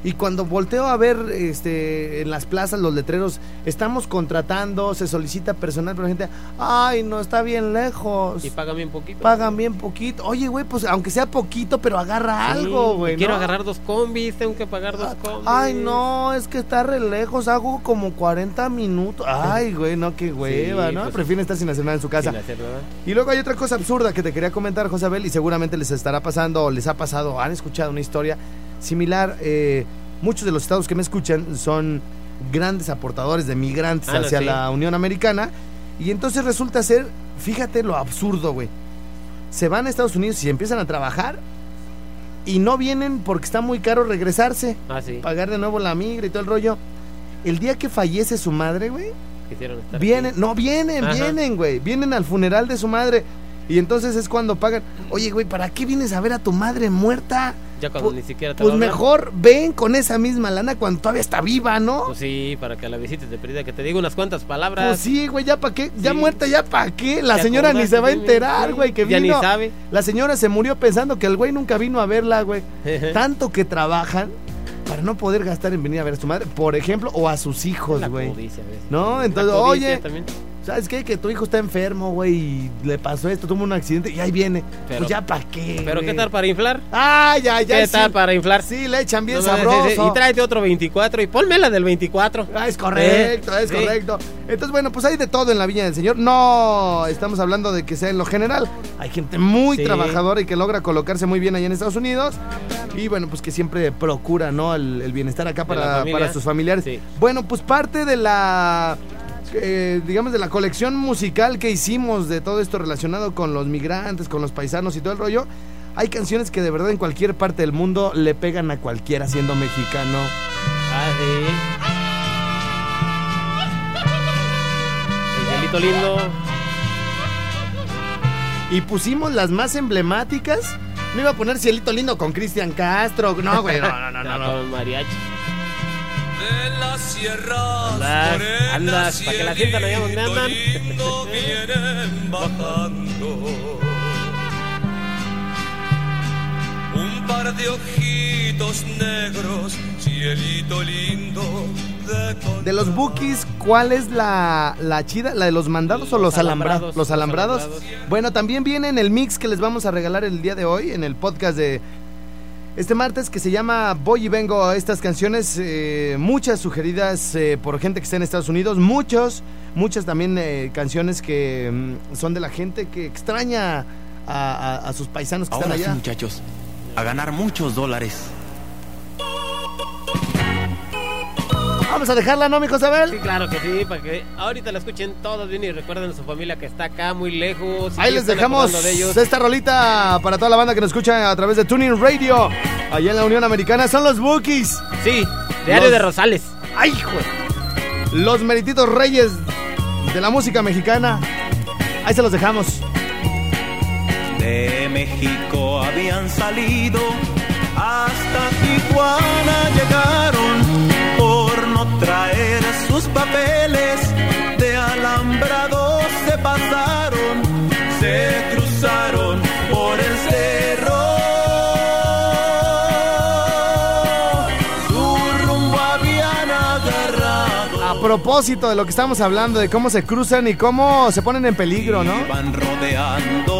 Y 0.06 0.12
cuando 0.12 0.44
volteo 0.44 0.86
a 0.86 0.96
ver 0.96 1.16
este, 1.32 2.22
en 2.22 2.30
las 2.30 2.46
plazas 2.46 2.78
los 2.78 2.94
letreros, 2.94 3.40
estamos 3.64 4.06
contratando, 4.06 4.94
se 4.94 5.08
solicita 5.08 5.54
personal, 5.54 5.96
pero 5.96 6.04
la 6.06 6.14
gente, 6.14 6.28
ay, 6.60 7.02
no, 7.02 7.18
está 7.18 7.42
bien 7.42 7.72
lejos. 7.72 8.44
Y 8.44 8.50
pagan 8.50 8.76
bien 8.76 8.90
poquito. 8.90 9.18
Pagan 9.20 9.56
bien 9.56 9.74
poquito. 9.74 10.24
Oye, 10.24 10.46
güey, 10.46 10.64
pues 10.64 10.84
aunque 10.84 11.10
sea 11.10 11.26
poquito, 11.26 11.78
pero 11.78 11.98
agarra 11.98 12.52
Sí, 12.52 12.58
algo, 12.60 12.94
güey. 12.98 13.16
Quiero 13.16 13.32
¿no? 13.32 13.38
agarrar 13.38 13.64
dos 13.64 13.80
combis, 13.84 14.36
tengo 14.36 14.54
que 14.54 14.68
pagar 14.68 14.96
dos 14.96 15.08
Ah, 15.10 15.16
combis. 15.20 15.42
Ay, 15.48 15.74
no, 15.74 16.32
es 16.34 16.46
que 16.46 16.58
está 16.58 16.84
re 16.84 17.00
lejos, 17.00 17.48
hago 17.48 17.80
como 17.82 18.12
40 18.12 18.68
minutos. 18.68 19.26
Ay, 19.28 19.72
güey, 19.74 19.96
no, 19.96 20.14
qué 20.14 20.32
hueva, 20.32 20.92
¿no? 20.92 21.02
pues- 21.02 21.14
Prefieren 21.14 21.40
estar 21.40 21.56
sin 21.56 21.68
hacer 21.68 21.84
nada 21.84 21.96
en 21.96 22.00
su 22.02 22.08
casa. 22.08 22.30
Sin 22.30 22.38
hacer 22.38 22.58
nada. 22.60 22.78
Y 23.04 23.12
luego 23.12 23.32
hay 23.32 23.38
otra 23.40 23.56
cosa 23.56 23.74
absurda 23.74 24.12
que 24.12 24.22
te 24.22 24.32
quería 24.32 24.52
comentar, 24.52 24.88
José 24.88 25.06
Abel, 25.06 25.26
y 25.26 25.30
seguramente 25.30 25.76
les 25.76 25.90
estará 25.90 26.20
pasando 26.22 26.62
o 26.62 26.70
les 26.70 26.86
ha 26.86 26.94
pasado, 26.94 27.40
han 27.40 27.50
escuchado 27.50 27.90
una 27.90 27.98
historia 27.98 28.38
similar. 28.80 29.36
eh, 29.40 29.84
muchos 30.22 30.44
de 30.46 30.52
los 30.52 30.62
estados 30.62 30.88
que 30.88 30.94
me 30.94 31.02
escuchan 31.02 31.56
son 31.56 32.00
grandes 32.52 32.88
aportadores 32.88 33.46
de 33.46 33.54
migrantes 33.54 34.08
Ah, 34.08 34.14
no, 34.20 34.26
hacia 34.26 34.38
sí. 34.40 34.44
la 34.44 34.70
Unión 34.70 34.94
Americana. 34.94 35.50
Y 35.98 36.10
entonces 36.10 36.44
resulta 36.44 36.82
ser, 36.82 37.06
fíjate 37.38 37.82
lo 37.82 37.96
absurdo, 37.96 38.52
güey. 38.52 38.68
Se 39.50 39.68
van 39.68 39.86
a 39.86 39.90
Estados 39.90 40.16
Unidos 40.16 40.42
y 40.44 40.50
empiezan 40.50 40.78
a 40.78 40.84
trabajar 40.84 41.38
y 42.44 42.58
no 42.58 42.76
vienen 42.78 43.18
porque 43.20 43.44
está 43.46 43.60
muy 43.60 43.80
caro 43.80 44.04
regresarse, 44.04 44.76
Ah, 44.88 45.00
sí. 45.02 45.20
pagar 45.22 45.50
de 45.50 45.58
nuevo 45.58 45.78
la 45.78 45.94
migra 45.94 46.26
y 46.26 46.30
todo 46.30 46.40
el 46.40 46.46
rollo. 46.46 46.76
El 47.44 47.58
día 47.58 47.76
que 47.76 47.88
fallece 47.88 48.36
su 48.38 48.52
madre, 48.52 48.88
güey, 48.90 49.06
Quisieron 49.48 49.78
estar 49.78 50.00
Vienen, 50.00 50.32
aquí. 50.32 50.40
no 50.40 50.54
vienen, 50.56 51.04
Ajá. 51.04 51.14
vienen, 51.14 51.56
güey. 51.56 51.78
Vienen 51.78 52.12
al 52.12 52.24
funeral 52.24 52.66
de 52.66 52.76
su 52.76 52.88
madre. 52.88 53.22
Y 53.68 53.78
entonces 53.78 54.14
es 54.16 54.28
cuando 54.28 54.56
pagan. 54.56 54.82
Oye, 55.10 55.30
güey, 55.30 55.44
¿para 55.46 55.68
qué 55.70 55.86
vienes 55.86 56.12
a 56.12 56.20
ver 56.20 56.32
a 56.32 56.38
tu 56.38 56.52
madre 56.52 56.90
muerta? 56.90 57.54
Ya 57.80 57.90
cuando 57.90 58.10
ni 58.12 58.22
siquiera 58.22 58.54
te 58.54 58.62
Pues 58.62 58.72
va 58.72 58.76
a 58.76 58.78
mejor 58.78 59.32
ven 59.34 59.72
con 59.72 59.96
esa 59.96 60.16
misma 60.16 60.50
lana 60.50 60.76
cuando 60.76 60.98
todavía 61.00 61.20
está 61.20 61.42
viva, 61.42 61.78
¿no? 61.78 62.04
Pues 62.06 62.18
sí, 62.18 62.56
para 62.58 62.76
que 62.76 62.88
la 62.88 62.96
visites 62.96 63.28
de 63.28 63.36
perdida, 63.36 63.64
que 63.64 63.72
te 63.74 63.82
diga 63.82 63.98
unas 63.98 64.14
cuantas 64.14 64.44
palabras. 64.44 64.86
Pues 64.88 65.00
sí, 65.00 65.26
güey, 65.26 65.44
ya 65.44 65.58
para 65.58 65.74
qué, 65.74 65.90
ya 66.00 66.12
Sí. 66.12 66.16
muerta, 66.16 66.46
ya 66.46 66.64
para 66.64 66.90
qué. 66.92 67.22
La 67.22 67.36
¿Te 67.36 67.42
señora 67.42 67.74
ni 67.74 67.86
se 67.86 68.00
va 68.00 68.08
a 68.08 68.12
enterar, 68.12 68.72
güey, 68.72 68.92
que 68.94 69.06
Ya 69.06 69.18
ni 69.20 69.24
vino. 69.28 69.40
sabe. 69.42 69.72
La 69.90 70.00
señora 70.00 70.36
se 70.38 70.48
murió 70.48 70.76
pensando 70.76 71.18
que 71.18 71.26
el 71.26 71.36
güey 71.36 71.52
nunca 71.52 71.76
vino 71.76 72.00
a 72.00 72.06
verla, 72.06 72.40
güey. 72.42 72.62
Tanto 73.12 73.52
que 73.52 73.66
trabajan 73.66 74.30
para 74.88 75.02
no 75.02 75.16
poder 75.18 75.44
gastar 75.44 75.74
en 75.74 75.82
venir 75.82 76.00
a 76.00 76.04
ver 76.04 76.14
a 76.14 76.16
su 76.16 76.26
madre, 76.26 76.46
por 76.46 76.76
ejemplo, 76.76 77.10
o 77.12 77.28
a 77.28 77.36
sus 77.36 77.66
hijos, 77.66 78.08
güey. 78.08 78.32
No, 78.88 79.22
entonces, 79.22 79.52
oye, 79.52 79.98
también. 79.98 80.24
¿Sabes 80.66 80.88
qué? 80.88 81.04
Que 81.04 81.16
tu 81.16 81.30
hijo 81.30 81.44
está 81.44 81.58
enfermo, 81.58 82.10
güey, 82.12 82.34
y 82.34 82.70
le 82.82 82.98
pasó 82.98 83.28
esto, 83.28 83.46
tuvo 83.46 83.62
un 83.62 83.72
accidente 83.72 84.10
y 84.10 84.18
ahí 84.18 84.32
viene. 84.32 84.64
Pero- 84.88 84.98
pues 84.98 85.08
ya 85.10 85.24
para 85.24 85.44
qué. 85.44 85.80
Pero? 85.84 86.00
¿qué 86.00 86.12
tal 86.12 86.28
para 86.28 86.46
inflar? 86.48 86.80
Ah, 86.90 87.36
ya, 87.40 87.62
ya. 87.62 87.78
¿Qué 87.78 87.86
sí. 87.86 87.92
tal 87.92 88.10
para 88.10 88.34
inflar? 88.34 88.64
Sí, 88.64 88.88
le 88.88 89.00
echan 89.00 89.24
bien 89.24 89.38
No, 89.38 89.44
no, 89.46 89.52
sí, 89.52 89.56
sabroso. 89.62 89.88
sí, 89.90 90.00
Y 90.08 90.12
tráete 90.12 90.40
otro 90.40 90.60
24 90.60 91.22
y 91.22 91.28
ponme 91.28 91.56
la 91.58 91.70
del 91.70 91.84
24. 91.84 92.48
Ah, 92.54 92.66
es 92.66 92.76
correcto, 92.76 93.56
Eh, 93.56 93.62
es 93.62 93.70
correcto. 93.70 94.18
Entonces, 94.48 94.70
bueno, 94.72 94.90
pues 94.90 95.04
hay 95.04 95.16
de 95.16 95.28
todo 95.28 95.52
en 95.52 95.58
la 95.58 95.66
Viña 95.66 95.84
del 95.84 95.94
Señor. 95.94 96.16
No 96.18 97.06
estamos 97.08 97.38
hablando 97.38 97.72
de 97.72 97.84
que 97.84 97.94
sea 97.94 98.10
en 98.10 98.18
lo 98.18 98.24
general. 98.24 98.68
Hay 98.98 99.10
gente 99.10 99.38
muy 99.38 99.76
trabajadora 99.84 100.40
y 100.40 100.46
que 100.46 100.56
logra 100.56 100.80
colocarse 100.80 101.26
muy 101.26 101.38
bien 101.38 101.54
allá 101.54 101.66
en 101.66 101.72
Estados 101.72 101.94
Unidos. 101.96 102.34
Y 102.96 103.06
bueno, 103.08 103.28
pues 103.28 103.40
que 103.40 103.52
siempre 103.52 103.92
procura, 103.92 104.50
¿no? 104.50 104.74
El, 104.74 105.00
el 105.02 105.12
bienestar 105.12 105.46
acá 105.46 105.64
para, 105.64 106.04
para 106.10 106.32
sus 106.32 106.42
familiares. 106.42 106.82
Sí. 106.82 106.98
Bueno, 107.20 107.46
pues 107.46 107.60
parte 107.62 108.04
de 108.04 108.16
la. 108.16 108.96
Eh, 109.60 110.00
digamos 110.06 110.32
de 110.32 110.38
la 110.38 110.48
colección 110.48 110.96
musical 110.96 111.58
que 111.58 111.70
hicimos 111.70 112.28
de 112.28 112.40
todo 112.40 112.60
esto 112.60 112.78
relacionado 112.78 113.34
con 113.34 113.54
los 113.54 113.66
migrantes, 113.66 114.28
con 114.28 114.42
los 114.42 114.52
paisanos 114.52 114.96
y 114.96 115.00
todo 115.00 115.12
el 115.12 115.18
rollo, 115.18 115.46
hay 115.94 116.08
canciones 116.08 116.50
que 116.50 116.62
de 116.62 116.70
verdad 116.70 116.90
en 116.90 116.98
cualquier 116.98 117.34
parte 117.34 117.62
del 117.62 117.72
mundo 117.72 118.12
le 118.14 118.34
pegan 118.34 118.70
a 118.70 118.78
cualquiera 118.78 119.26
siendo 119.26 119.54
mexicano. 119.54 120.18
Ah, 120.92 121.10
sí. 121.18 121.86
El 125.72 125.82
Lindo. 125.82 126.16
Y 128.70 128.80
pusimos 128.82 129.32
las 129.32 129.50
más 129.50 129.74
emblemáticas. 129.74 130.60
No 131.14 131.22
iba 131.22 131.30
a 131.30 131.34
poner 131.34 131.58
Cielito 131.58 131.92
Lindo 131.92 132.16
con 132.16 132.32
Cristian 132.32 132.72
Castro. 132.72 133.36
No, 133.42 133.62
güey, 133.62 133.80
no, 133.80 133.88
no, 133.88 134.10
no, 134.10 134.24
no. 134.24 134.38
no. 134.38 134.46
Con 134.46 134.70
mariachi. 134.70 135.35
De 136.38 136.70
la 136.78 136.98
sierra 136.98 137.94
Andas, 137.94 138.40
andas, 138.74 139.22
para 139.22 139.36
que 139.38 139.44
la 139.44 139.54
sientan 139.54 139.84
allá 139.84 140.00
donde 140.00 140.20
andan. 140.20 140.46
vienen 141.32 142.30
bajando. 142.30 143.36
Un 146.94 147.26
par 147.26 147.54
de 147.54 147.68
ojitos 147.68 148.84
negros, 148.98 149.76
cielito 150.00 150.82
lindo 150.82 151.66
de 152.64 152.72
los 152.72 152.94
bookies, 152.94 153.46
¿cuál 153.58 153.90
es 153.92 154.10
la, 154.12 154.76
la 154.80 155.04
chida? 155.04 155.34
¿La 155.34 155.46
de 155.46 155.52
los 155.52 155.68
mandados 155.68 156.12
o 156.12 156.18
los, 156.18 156.34
Los 156.34 156.38
alambrados? 156.38 156.94
alambrados, 156.94 156.96
Los 156.96 157.10
alambrados. 157.10 157.68
Bueno, 158.08 158.32
también 158.32 158.62
viene 158.62 158.88
en 158.88 158.98
el 158.98 159.10
mix 159.10 159.38
que 159.38 159.48
les 159.48 159.58
vamos 159.58 159.86
a 159.86 159.90
regalar 159.90 160.22
el 160.24 160.40
día 160.40 160.54
de 160.54 160.64
hoy, 160.64 160.92
en 160.92 161.02
el 161.02 161.16
podcast 161.16 161.56
de 161.56 161.80
este 162.76 162.94
martes, 162.94 163.30
que 163.30 163.38
se 163.40 163.50
llama 163.50 163.94
Voy 163.94 164.26
y 164.26 164.28
Vengo. 164.28 164.70
Estas 164.72 165.00
canciones, 165.00 165.56
eh, 165.58 166.16
muchas 166.18 166.60
sugeridas 166.60 167.34
eh, 167.34 167.58
por 167.60 167.78
gente 167.80 168.00
que 168.00 168.04
está 168.04 168.16
en 168.16 168.22
Estados 168.22 168.48
Unidos, 168.48 168.78
muchos, 168.78 169.42
muchas 169.74 170.04
también 170.04 170.36
eh, 170.38 170.70
canciones 170.74 171.22
que 171.22 171.70
mm, 171.72 172.16
son 172.16 172.34
de 172.34 172.40
la 172.40 172.50
gente 172.50 172.86
que 172.88 173.06
extraña 173.06 173.80
a, 173.80 173.84
a- 174.26 174.88
a 174.88 174.92
sus 174.92 175.08
paisanos 175.08 175.48
que 175.48 175.54
Ahora 175.54 175.66
están 175.68 175.78
sí, 175.78 175.84
allá. 175.84 175.94
muchachos, 175.94 176.42
a 176.96 177.02
ganar 177.02 177.32
muchos 177.32 177.74
dólares. 177.74 178.14
Vamos 181.96 182.10
a 182.10 182.14
dejarla, 182.14 182.50
¿no, 182.50 182.60
mi 182.60 182.68
Josabel? 182.68 183.10
Sí, 183.10 183.16
claro 183.16 183.48
que 183.48 183.58
sí, 183.58 183.86
para 183.88 184.02
que 184.02 184.22
ahorita 184.36 184.70
la 184.70 184.80
escuchen 184.80 185.14
todos 185.22 185.48
bien 185.48 185.64
y 185.64 185.72
recuerden 185.72 186.10
a 186.10 186.12
su 186.12 186.22
familia 186.24 186.56
que 186.56 186.66
está 186.66 186.84
acá 186.84 187.14
muy 187.14 187.30
lejos. 187.30 187.94
Ahí 187.96 188.12
les 188.12 188.26
dejamos 188.26 188.64
acordando 188.68 188.82
de 188.86 188.92
ellos. 188.92 189.16
esta 189.16 189.38
rolita 189.38 190.18
para 190.22 190.36
toda 190.36 190.50
la 190.50 190.56
banda 190.56 190.74
que 190.74 190.82
nos 190.82 190.88
escucha 190.88 191.30
a 191.30 191.34
través 191.36 191.56
de 191.56 191.64
Tuning 191.64 191.98
Radio. 191.98 192.50
Allá 192.92 193.10
en 193.12 193.16
la 193.16 193.24
Unión 193.24 193.42
Americana 193.44 193.88
son 193.88 194.04
los 194.04 194.20
Bookies. 194.20 194.78
Sí, 195.04 195.24
Diario 195.64 195.84
Los- 195.84 195.90
de 195.92 195.98
Rosales. 195.98 196.42
¡Ay, 196.76 196.90
hijo! 196.90 197.10
Los 198.12 198.42
merititos 198.42 198.86
reyes 198.90 199.32
de 200.12 200.20
la 200.20 200.28
música 200.28 200.62
mexicana. 200.62 201.18
Ahí 202.04 202.12
se 202.14 202.20
los 202.20 202.30
dejamos. 202.30 202.66
De 204.38 204.86
México 204.92 205.80
habían 205.80 206.28
salido, 206.28 207.00
hasta 207.74 208.50
Tijuana 208.60 209.56
traer 209.88 210.25
sus 212.96 213.08
papeles. 213.08 214.00
De 214.58 214.74
alambrados 214.76 216.04
se 216.26 216.38
pasaron, 216.38 217.42
se 218.00 218.54
cruzaron 218.54 219.42
por 219.70 220.00
el 220.00 220.16
cerro. 220.30 221.02
Su 224.88 225.46
rumbo 225.46 225.78
habían 225.78 226.50
agarrado. 226.50 227.84
A 227.84 228.00
propósito 228.00 228.70
de 228.70 228.76
lo 228.76 228.84
que 228.84 228.90
estamos 228.90 229.20
hablando, 229.20 229.60
de 229.60 229.68
cómo 229.68 229.90
se 229.90 230.04
cruzan 230.04 230.48
y 230.48 230.54
cómo 230.54 231.12
se 231.12 231.20
ponen 231.20 231.44
en 231.44 231.54
peligro, 231.54 232.02
¿no? 232.02 232.18
Iban 232.20 232.54
rodeando 232.54 233.55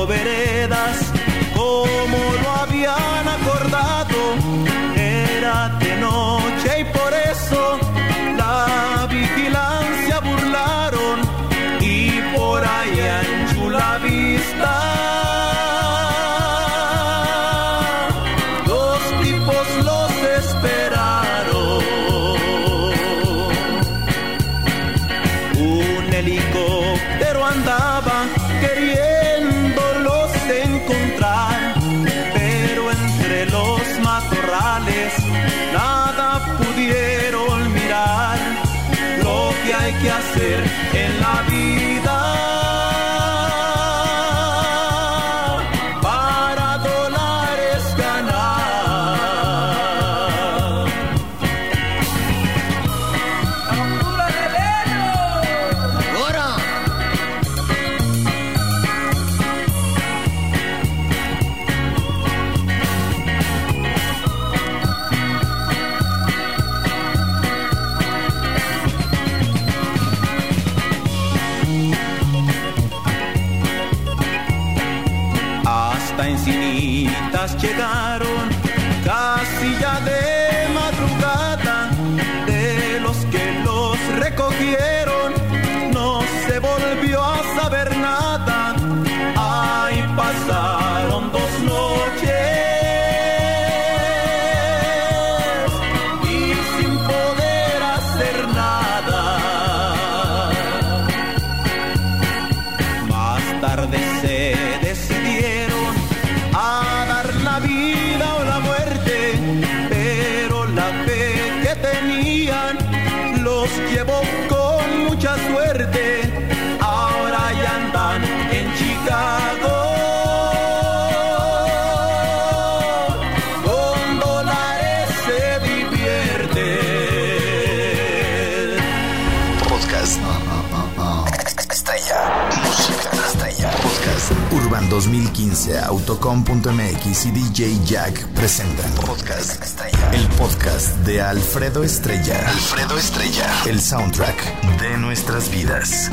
2015, 134.97 135.79
Autocom.mx 135.79 137.27
y 137.27 137.31
DJ 137.31 137.85
Jack 137.85 138.27
presentan. 138.29 138.91
Podcast. 139.05 139.63
Estrella. 139.63 140.11
El 140.15 140.27
podcast 140.39 140.97
de 141.01 141.21
Alfredo 141.21 141.85
Estrella. 141.85 142.49
Alfredo 142.49 142.97
Estrella. 142.97 143.47
El 143.67 143.79
soundtrack 143.79 144.81
de 144.81 144.97
nuestras 144.97 145.51
vidas. 145.51 146.11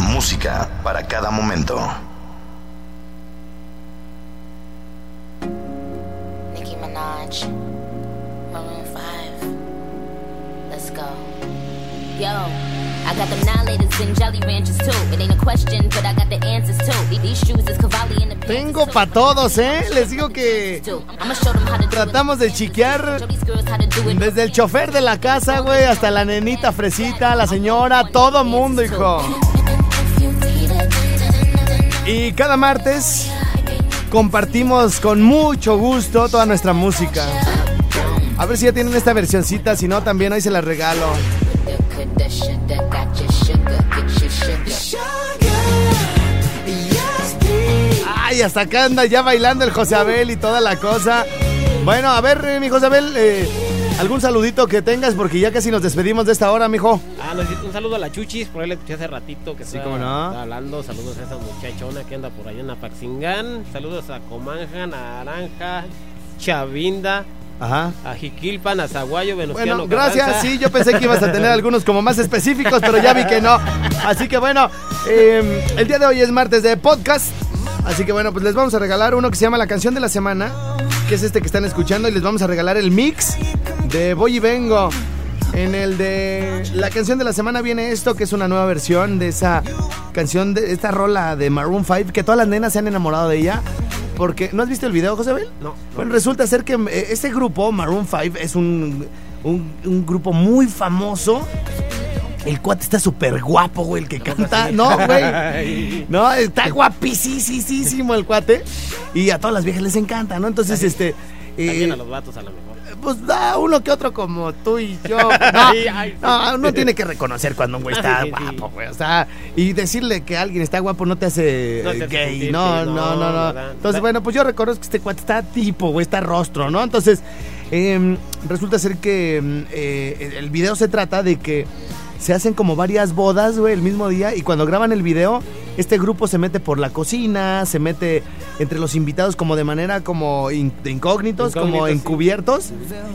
Música 0.00 0.68
para 0.82 1.06
cada 1.06 1.30
momento. 1.30 1.78
Nicki 6.54 6.74
Minaj, 6.74 7.46
Maroon 8.52 8.84
5. 8.84 8.98
Let's 10.72 10.90
go. 10.90 11.06
Yo, 12.18 12.81
I 13.06 13.14
got 13.14 13.28
them 13.28 13.38
annihilators 13.40 14.00
and 14.00 14.16
jelly 14.16 14.40
ranchers 14.46 14.78
too. 14.78 15.14
It 15.14 15.20
ain't 15.20 15.32
a 15.32 15.36
question, 15.36 15.88
but 15.88 16.04
I 16.04 16.14
got 16.14 16.28
the 16.28 16.44
answers 16.46 16.78
too. 16.78 17.18
These 17.20 17.38
shoes 17.38 17.68
is 17.68 17.76
Cavalli 17.78 18.22
in 18.22 18.28
the 18.28 18.36
pants 18.36 18.46
Tengo 18.46 18.86
pa' 18.86 19.06
todos, 19.06 19.58
¿eh? 19.58 19.84
Les 19.92 20.10
digo 20.10 20.30
que 20.30 20.82
tratamos 21.90 22.38
de 22.38 22.52
chiquear 22.52 23.26
desde 24.18 24.44
el 24.44 24.52
chofer 24.52 24.92
de 24.92 25.00
la 25.00 25.20
casa, 25.20 25.60
güey, 25.60 25.84
hasta 25.84 26.10
la 26.10 26.24
nenita 26.24 26.72
fresita, 26.72 27.34
la 27.34 27.46
señora, 27.46 28.08
todo 28.08 28.44
mundo, 28.44 28.82
hijo. 28.82 29.22
Y 32.06 32.32
cada 32.32 32.56
martes 32.56 33.28
compartimos 34.10 34.98
con 35.00 35.22
mucho 35.22 35.78
gusto 35.78 36.28
toda 36.28 36.46
nuestra 36.46 36.72
música. 36.72 37.24
A 38.38 38.46
ver 38.46 38.58
si 38.58 38.64
ya 38.64 38.72
tienen 38.72 38.94
esta 38.94 39.12
versioncita, 39.12 39.76
si 39.76 39.86
no 39.86 40.02
también 40.02 40.32
ahí 40.32 40.40
se 40.40 40.50
la 40.50 40.60
regalo. 40.60 41.06
Ay, 48.32 48.40
hasta 48.40 48.62
acá 48.62 48.86
anda 48.86 49.04
ya 49.04 49.20
bailando 49.20 49.62
el 49.62 49.72
José 49.72 49.94
Abel 49.94 50.30
y 50.30 50.36
toda 50.36 50.58
la 50.62 50.76
cosa. 50.76 51.26
Bueno, 51.84 52.08
a 52.08 52.18
ver, 52.22 52.42
eh, 52.46 52.60
mi 52.60 52.70
José 52.70 52.86
Abel, 52.86 53.12
eh, 53.14 53.46
algún 54.00 54.22
saludito 54.22 54.66
que 54.66 54.80
tengas 54.80 55.12
porque 55.12 55.38
ya 55.38 55.52
casi 55.52 55.70
nos 55.70 55.82
despedimos 55.82 56.24
de 56.24 56.32
esta 56.32 56.50
hora, 56.50 56.66
mijo. 56.66 56.98
Ah, 57.20 57.34
necesito 57.34 57.66
un 57.66 57.72
saludo 57.74 57.96
a 57.96 57.98
la 57.98 58.10
Chuchis, 58.10 58.48
por 58.48 58.62
ahí 58.62 58.68
le 58.68 58.74
escuché 58.76 58.94
hace 58.94 59.06
ratito 59.06 59.54
que 59.54 59.64
Sí, 59.64 59.76
estaba, 59.76 59.84
cómo 59.84 59.98
no. 59.98 60.24
estaba 60.28 60.42
hablando. 60.44 60.82
Saludos 60.82 61.18
a 61.18 61.24
esa 61.24 61.36
muchachona 61.36 62.04
que 62.04 62.14
anda 62.14 62.30
por 62.30 62.48
allá 62.48 62.60
en 62.60 62.70
Apaxingán. 62.70 63.64
Saludos 63.70 64.08
a 64.08 64.20
Comanja, 64.20 64.86
Naranja, 64.86 65.84
Chavinda, 66.38 67.26
Ajá. 67.60 67.92
a 68.02 68.14
Jiquilpan, 68.14 68.80
a 68.80 68.88
Zaguayo, 68.88 69.36
Venustiano 69.36 69.76
Bueno, 69.86 69.88
gracias. 69.90 70.24
Carranza. 70.24 70.40
Sí, 70.48 70.56
yo 70.58 70.70
pensé 70.70 70.94
que 70.94 71.04
ibas 71.04 71.22
a 71.22 71.30
tener 71.30 71.50
algunos 71.50 71.84
como 71.84 72.00
más 72.00 72.16
específicos, 72.16 72.80
pero 72.80 72.96
ya 72.96 73.12
vi 73.12 73.26
que 73.26 73.42
no. 73.42 73.58
Así 74.06 74.26
que 74.26 74.38
bueno, 74.38 74.70
eh, 75.06 75.66
el 75.76 75.86
día 75.86 75.98
de 75.98 76.06
hoy 76.06 76.20
es 76.22 76.30
martes 76.30 76.62
de 76.62 76.78
podcast. 76.78 77.26
Así 77.84 78.04
que 78.04 78.12
bueno, 78.12 78.32
pues 78.32 78.44
les 78.44 78.54
vamos 78.54 78.74
a 78.74 78.78
regalar 78.78 79.14
uno 79.14 79.30
que 79.30 79.36
se 79.36 79.42
llama 79.42 79.58
La 79.58 79.66
Canción 79.66 79.92
de 79.94 80.00
la 80.00 80.08
Semana, 80.08 80.52
que 81.08 81.16
es 81.16 81.22
este 81.22 81.40
que 81.40 81.46
están 81.46 81.64
escuchando, 81.64 82.08
y 82.08 82.12
les 82.12 82.22
vamos 82.22 82.40
a 82.42 82.46
regalar 82.46 82.76
el 82.76 82.90
mix 82.90 83.36
de 83.88 84.14
Voy 84.14 84.36
y 84.36 84.40
Vengo. 84.40 84.90
En 85.52 85.74
el 85.74 85.98
de 85.98 86.62
la 86.74 86.88
canción 86.88 87.18
de 87.18 87.24
la 87.24 87.34
semana 87.34 87.60
viene 87.60 87.90
esto, 87.90 88.14
que 88.14 88.24
es 88.24 88.32
una 88.32 88.48
nueva 88.48 88.64
versión 88.64 89.18
de 89.18 89.28
esa 89.28 89.62
canción, 90.12 90.54
de 90.54 90.72
esta 90.72 90.90
rola 90.90 91.36
de 91.36 91.50
Maroon 91.50 91.84
5, 91.84 92.10
que 92.12 92.22
todas 92.22 92.38
las 92.38 92.48
nenas 92.48 92.72
se 92.72 92.78
han 92.78 92.88
enamorado 92.88 93.28
de 93.28 93.36
ella. 93.38 93.60
Porque, 94.16 94.48
¿no 94.54 94.62
has 94.62 94.68
visto 94.70 94.86
el 94.86 94.92
video, 94.92 95.14
José 95.14 95.34
Bel? 95.34 95.48
No, 95.60 95.74
Bueno, 95.94 96.12
resulta 96.12 96.46
ser 96.46 96.64
que 96.64 96.74
eh, 96.74 97.08
este 97.10 97.30
grupo, 97.30 97.70
Maroon 97.70 98.06
5, 98.06 98.38
es 98.40 98.56
un, 98.56 99.06
un, 99.44 99.72
un 99.84 100.06
grupo 100.06 100.32
muy 100.32 100.66
famoso. 100.68 101.46
El 102.44 102.60
cuate 102.60 102.82
está 102.82 102.98
súper 102.98 103.40
guapo, 103.40 103.84
güey, 103.84 104.02
el 104.02 104.08
que 104.08 104.20
canta. 104.20 104.70
No, 104.72 104.96
güey. 105.06 106.06
No, 106.08 106.32
está 106.32 106.68
guapísimo 106.70 108.14
el 108.14 108.24
cuate. 108.24 108.62
Y 109.14 109.30
a 109.30 109.38
todas 109.38 109.54
las 109.54 109.64
viejas 109.64 109.82
les 109.82 109.96
encanta, 109.96 110.38
¿no? 110.38 110.48
Entonces, 110.48 110.82
este... 110.82 111.14
eh, 111.56 111.66
También 111.66 111.92
a 111.92 111.96
los 111.96 112.08
vatos 112.08 112.36
a 112.36 112.42
lo 112.42 112.50
mejor. 112.50 112.72
pues 113.00 113.24
da 113.26 113.58
uno 113.58 113.82
que 113.82 113.90
otro 113.90 114.12
como 114.12 114.52
tú 114.52 114.78
y 114.78 114.98
yo. 115.08 115.18
No, 116.20 116.50
no, 116.50 116.54
uno 116.56 116.72
tiene 116.72 116.94
que 116.94 117.04
reconocer 117.04 117.54
cuando 117.54 117.76
un 117.78 117.82
güey 117.84 117.94
está 117.96 118.22
sí, 118.22 118.26
sí. 118.26 118.30
guapo, 118.44 118.70
güey. 118.74 118.88
O 118.88 118.94
sea, 118.94 119.26
y 119.56 119.72
decirle 119.72 120.22
que 120.22 120.36
alguien 120.36 120.62
está 120.62 120.78
guapo 120.80 121.06
no 121.06 121.16
te 121.16 121.26
hace 121.26 121.82
No 121.84 121.90
te 121.92 122.06
gay. 122.06 122.30
sentir 122.32 122.52
No, 122.52 122.84
no, 122.84 123.16
no, 123.16 123.32
no, 123.32 123.52
no. 123.52 123.70
Entonces, 123.70 124.00
bueno, 124.00 124.22
pues 124.22 124.34
yo 124.34 124.42
reconozco 124.44 124.80
que 124.80 124.86
este 124.86 125.00
cuate 125.00 125.20
está 125.20 125.42
tipo, 125.42 125.90
güey, 125.90 126.02
está 126.04 126.20
rostro, 126.20 126.70
¿no? 126.70 126.82
Entonces, 126.82 127.20
eh, 127.70 128.16
resulta 128.48 128.78
ser 128.78 128.96
que 128.96 129.40
mm, 129.42 129.60
eh, 129.72 130.34
el 130.38 130.50
video 130.50 130.74
se 130.76 130.88
trata 130.88 131.22
de 131.22 131.36
que 131.36 131.66
se 132.22 132.32
hacen 132.32 132.54
como 132.54 132.76
varias 132.76 133.14
bodas, 133.14 133.58
güey, 133.58 133.74
el 133.74 133.82
mismo 133.82 134.08
día. 134.08 134.34
Y 134.36 134.42
cuando 134.42 134.64
graban 134.64 134.92
el 134.92 135.02
video, 135.02 135.42
este 135.76 135.98
grupo 135.98 136.28
se 136.28 136.38
mete 136.38 136.60
por 136.60 136.78
la 136.78 136.90
cocina, 136.90 137.66
se 137.66 137.78
mete 137.80 138.22
entre 138.60 138.78
los 138.78 138.94
invitados 138.94 139.34
como 139.34 139.56
de 139.56 139.64
manera 139.64 140.02
como 140.02 140.50
in- 140.52 140.72
de 140.84 140.90
incógnitos, 140.92 141.52
como 141.54 141.86
sí. 141.88 141.92
encubiertos. 141.94 142.70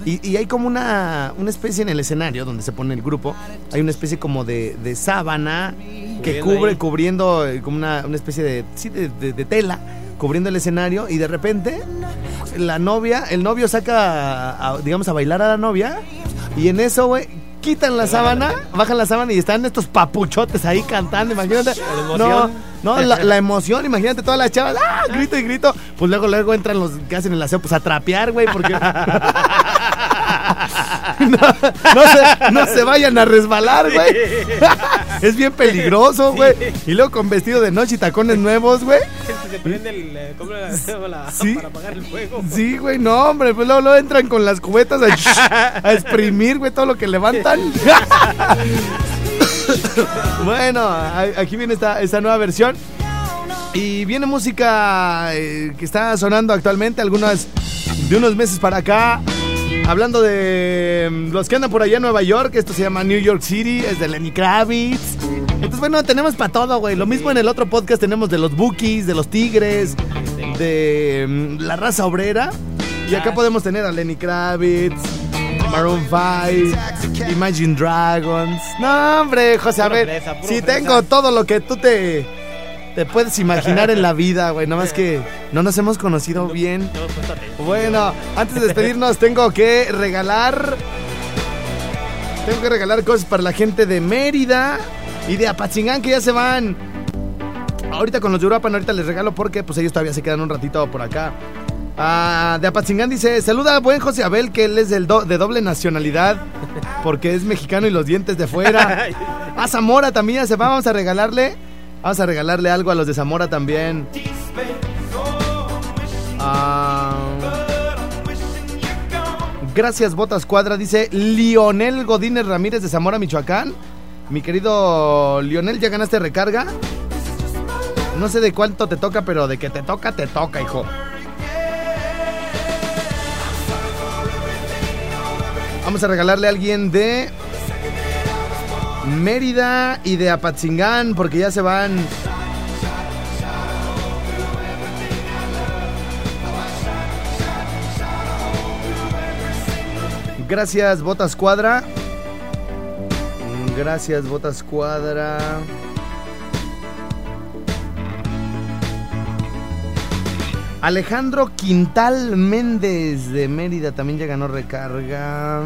Y, 0.05 0.19
y 0.27 0.35
hay 0.35 0.45
como 0.45 0.67
una, 0.67 1.33
una 1.37 1.49
especie 1.49 1.83
en 1.83 1.89
el 1.89 1.99
escenario 2.01 2.43
donde 2.43 2.63
se 2.63 2.71
pone 2.73 2.93
el 2.93 3.01
grupo. 3.01 3.33
Hay 3.71 3.79
una 3.79 3.91
especie 3.91 4.19
como 4.19 4.43
de, 4.43 4.75
de 4.83 4.95
sábana 4.95 5.73
que 6.21 6.41
cubre, 6.41 6.71
ahí. 6.71 6.77
cubriendo 6.77 7.47
eh, 7.47 7.61
como 7.61 7.77
una, 7.77 8.03
una 8.05 8.15
especie 8.17 8.43
de, 8.43 8.65
sí, 8.75 8.89
de, 8.89 9.07
de- 9.07 9.31
de 9.31 9.45
tela, 9.45 9.79
cubriendo 10.17 10.49
el 10.49 10.55
escenario. 10.57 11.07
Y 11.07 11.17
de 11.17 11.27
repente 11.29 11.79
la 12.57 12.77
novia, 12.79 13.23
el 13.29 13.41
novio 13.43 13.67
saca, 13.69 14.49
a- 14.51 14.69
a, 14.73 14.77
digamos, 14.79 15.07
a 15.07 15.13
bailar 15.13 15.41
a 15.41 15.47
la 15.47 15.57
novia. 15.57 15.99
Y 16.57 16.69
en 16.69 16.79
eso, 16.79 17.07
güey, 17.07 17.27
quitan 17.67 17.97
la 17.97 18.07
sábana, 18.07 18.53
bajan 18.73 18.97
la 18.97 19.05
sábana 19.05 19.33
y 19.33 19.39
están 19.39 19.65
estos 19.65 19.87
papuchotes 19.87 20.63
ahí 20.63 20.83
cantando, 20.83 21.33
imagínate. 21.33 21.73
La 21.75 22.17
No, 22.17 22.25
emoción. 22.25 22.51
no, 22.81 23.01
la, 23.01 23.21
la 23.25 23.35
emoción, 23.35 23.85
imagínate 23.85 24.23
todas 24.23 24.37
las 24.37 24.51
chavas, 24.51 24.77
¡ah! 24.81 25.01
grito 25.09 25.37
y 25.37 25.41
grito. 25.41 25.75
Pues 25.97 26.09
luego, 26.09 26.29
luego 26.29 26.53
entran 26.53 26.79
los 26.79 26.91
que 27.09 27.17
hacen 27.17 27.33
el 27.33 27.41
aseo, 27.41 27.59
pues 27.59 27.73
a 27.73 27.81
trapear, 27.81 28.31
güey, 28.31 28.47
porque. 28.53 28.71
no, 31.19 31.37
no 31.95 32.01
se, 32.03 32.51
no 32.51 32.65
se 32.67 32.83
vayan 32.85 33.17
a 33.17 33.25
resbalar, 33.25 33.91
güey. 33.91 34.15
Es 35.21 35.35
bien 35.35 35.51
peligroso, 35.53 36.33
güey. 36.35 36.53
Y 36.85 36.93
luego 36.93 37.11
con 37.11 37.29
vestido 37.29 37.61
de 37.61 37.71
noche 37.71 37.95
y 37.95 37.97
tacones 37.97 38.37
nuevos, 38.37 38.83
güey. 38.83 38.99
Se 39.51 39.59
prende 39.59 39.89
el. 39.89 40.15
eh, 40.17 40.33
¿Cómo 40.37 40.51
la, 40.51 40.69
la- 41.07 41.31
Sí. 41.31 41.55
para 41.55 41.67
apagar 41.69 41.93
el 41.93 42.03
fuego? 42.05 42.43
Sí, 42.51 42.77
güey, 42.77 42.99
no, 42.99 43.25
hombre, 43.29 43.53
pues 43.53 43.67
luego, 43.67 43.81
luego 43.81 43.97
entran 43.97 44.27
con 44.27 44.43
las 44.45 44.59
cubetas 44.59 45.01
a, 45.01 45.81
a 45.87 45.93
exprimir, 45.93 46.57
güey, 46.57 46.71
todo 46.71 46.85
lo 46.85 46.95
que 46.95 47.07
levantan. 47.07 47.59
bueno, 50.45 50.87
aquí 51.37 51.55
viene 51.55 51.73
esta, 51.73 52.01
esta 52.01 52.21
nueva 52.21 52.37
versión. 52.37 52.75
Y 53.73 54.05
viene 54.05 54.25
música 54.25 55.29
eh, 55.35 55.73
que 55.77 55.85
está 55.85 56.15
sonando 56.17 56.53
actualmente, 56.53 57.01
algunas 57.01 57.47
de 58.09 58.15
unos 58.15 58.35
meses 58.35 58.59
para 58.59 58.77
acá. 58.77 59.21
Hablando 59.87 60.21
de 60.21 61.07
mm, 61.09 61.31
los 61.31 61.47
que 61.47 61.55
andan 61.55 61.71
por 61.71 61.81
allá 61.81 61.95
en 61.95 62.01
Nueva 62.01 62.21
York, 62.21 62.55
esto 62.55 62.73
se 62.73 62.81
llama 62.81 63.05
New 63.05 63.19
York 63.19 63.41
City, 63.41 63.79
es 63.79 63.97
de 64.01 64.09
Lenny 64.09 64.31
Kravitz. 64.31 65.15
Entonces, 65.53 65.79
bueno, 65.79 66.03
tenemos 66.03 66.35
para 66.35 66.51
todo, 66.51 66.77
güey. 66.79 66.97
Lo 66.97 67.05
mismo 67.05 67.31
en 67.31 67.37
el 67.37 67.47
otro 67.47 67.69
podcast 67.69 68.01
tenemos 68.01 68.29
de 68.29 68.37
los 68.37 68.53
Bookies, 68.53 69.07
de 69.07 69.15
los 69.15 69.29
Tigres, 69.29 69.95
de 70.59 71.25
mm, 71.27 71.61
la 71.61 71.77
raza 71.77 72.05
obrera. 72.05 72.51
Y 73.09 73.15
acá 73.15 73.33
podemos 73.33 73.63
tener 73.63 73.85
a 73.85 73.91
Lenny 73.93 74.17
Kravitz, 74.17 75.01
Maroon 75.71 76.01
5, 76.09 77.31
Imagine 77.31 77.73
Dragons. 77.73 78.61
No, 78.81 79.21
hombre, 79.21 79.57
José, 79.57 79.83
a 79.83 79.87
ver, 79.87 80.21
si 80.43 80.61
tengo 80.61 81.01
todo 81.03 81.31
lo 81.31 81.45
que 81.45 81.61
tú 81.61 81.77
te, 81.77 82.25
te 82.97 83.05
puedes 83.05 83.37
imaginar 83.37 83.91
en 83.91 84.01
la 84.01 84.11
vida, 84.13 84.49
güey. 84.49 84.65
Nada 84.65 84.81
más 84.81 84.91
que 84.91 85.21
no 85.51 85.61
nos 85.61 85.77
hemos 85.77 85.99
conocido 85.99 86.47
bien. 86.47 86.89
Bueno, 87.63 88.11
antes 88.35 88.55
de 88.55 88.61
despedirnos 88.61 89.19
tengo 89.19 89.51
que 89.51 89.91
regalar 89.91 90.75
tengo 92.47 92.59
que 92.59 92.69
regalar 92.69 93.03
cosas 93.03 93.25
para 93.25 93.43
la 93.43 93.51
gente 93.51 93.85
de 93.85 94.01
Mérida 94.01 94.79
y 95.27 95.35
de 95.35 95.47
Apatzingán 95.47 96.01
que 96.01 96.09
ya 96.09 96.21
se 96.21 96.31
van. 96.31 96.75
Ahorita 97.91 98.19
con 98.19 98.31
los 98.31 98.41
de 98.41 98.47
Uruapan 98.47 98.73
ahorita 98.73 98.93
les 98.93 99.05
regalo 99.05 99.31
porque 99.35 99.61
pues 99.63 99.77
ellos 99.77 99.93
todavía 99.93 100.13
se 100.13 100.23
quedan 100.23 100.41
un 100.41 100.49
ratito 100.49 100.89
por 100.89 101.03
acá. 101.03 101.33
Ah, 101.99 102.57
de 102.59 102.67
Apatzingán 102.67 103.11
dice, 103.11 103.39
saluda 103.43 103.75
a 103.75 103.79
buen 103.79 103.99
José 103.99 104.23
Abel 104.23 104.51
que 104.51 104.65
él 104.65 104.75
es 104.79 104.89
del 104.89 105.05
do- 105.05 105.23
de 105.23 105.37
doble 105.37 105.61
nacionalidad 105.61 106.37
porque 107.03 107.35
es 107.35 107.43
mexicano 107.43 107.85
y 107.85 107.91
los 107.91 108.07
dientes 108.07 108.39
de 108.39 108.47
fuera. 108.47 109.05
A 109.55 109.67
Zamora 109.67 110.11
también 110.11 110.41
ya 110.41 110.47
se 110.47 110.55
va, 110.55 110.67
vamos 110.69 110.85
a 110.87 110.93
regalarle, 110.93 111.55
vamos 112.01 112.19
a 112.19 112.25
regalarle 112.25 112.69
algo 112.69 112.91
a 112.91 112.95
los 112.95 113.07
de 113.07 113.13
Zamora 113.13 113.49
también. 113.49 114.07
Ah, 116.39 117.15
Gracias, 119.77 120.15
Botas 120.15 120.47
Cuadra, 120.47 120.75
dice 120.75 121.07
Lionel 121.11 122.03
Godínez 122.03 122.47
Ramírez 122.47 122.81
de 122.81 122.89
Zamora, 122.89 123.19
Michoacán. 123.19 123.75
Mi 124.31 124.41
querido 124.41 125.39
Lionel, 125.43 125.79
¿ya 125.79 125.89
ganaste 125.89 126.17
recarga? 126.17 126.65
No 128.17 128.27
sé 128.27 128.39
de 128.39 128.53
cuánto 128.53 128.87
te 128.87 128.97
toca, 128.97 129.21
pero 129.21 129.47
de 129.47 129.59
que 129.59 129.69
te 129.69 129.83
toca, 129.83 130.13
te 130.13 130.25
toca, 130.25 130.61
hijo. 130.63 130.83
Vamos 135.85 136.03
a 136.03 136.07
regalarle 136.07 136.47
a 136.47 136.49
alguien 136.49 136.89
de 136.89 137.29
Mérida 139.07 139.99
y 140.03 140.17
de 140.17 140.29
Apatzingán, 140.29 141.15
porque 141.15 141.39
ya 141.39 141.51
se 141.51 141.61
van. 141.61 141.97
Gracias, 150.47 151.01
Botas 151.01 151.35
Cuadra. 151.35 151.83
Gracias, 153.77 154.27
Botas 154.27 154.63
Cuadra. 154.63 155.37
Alejandro 160.81 161.51
Quintal 161.55 162.37
Méndez 162.37 163.29
de 163.31 163.47
Mérida 163.47 163.91
también 163.91 164.19
ya 164.19 164.25
ganó 164.25 164.47
recarga. 164.47 165.63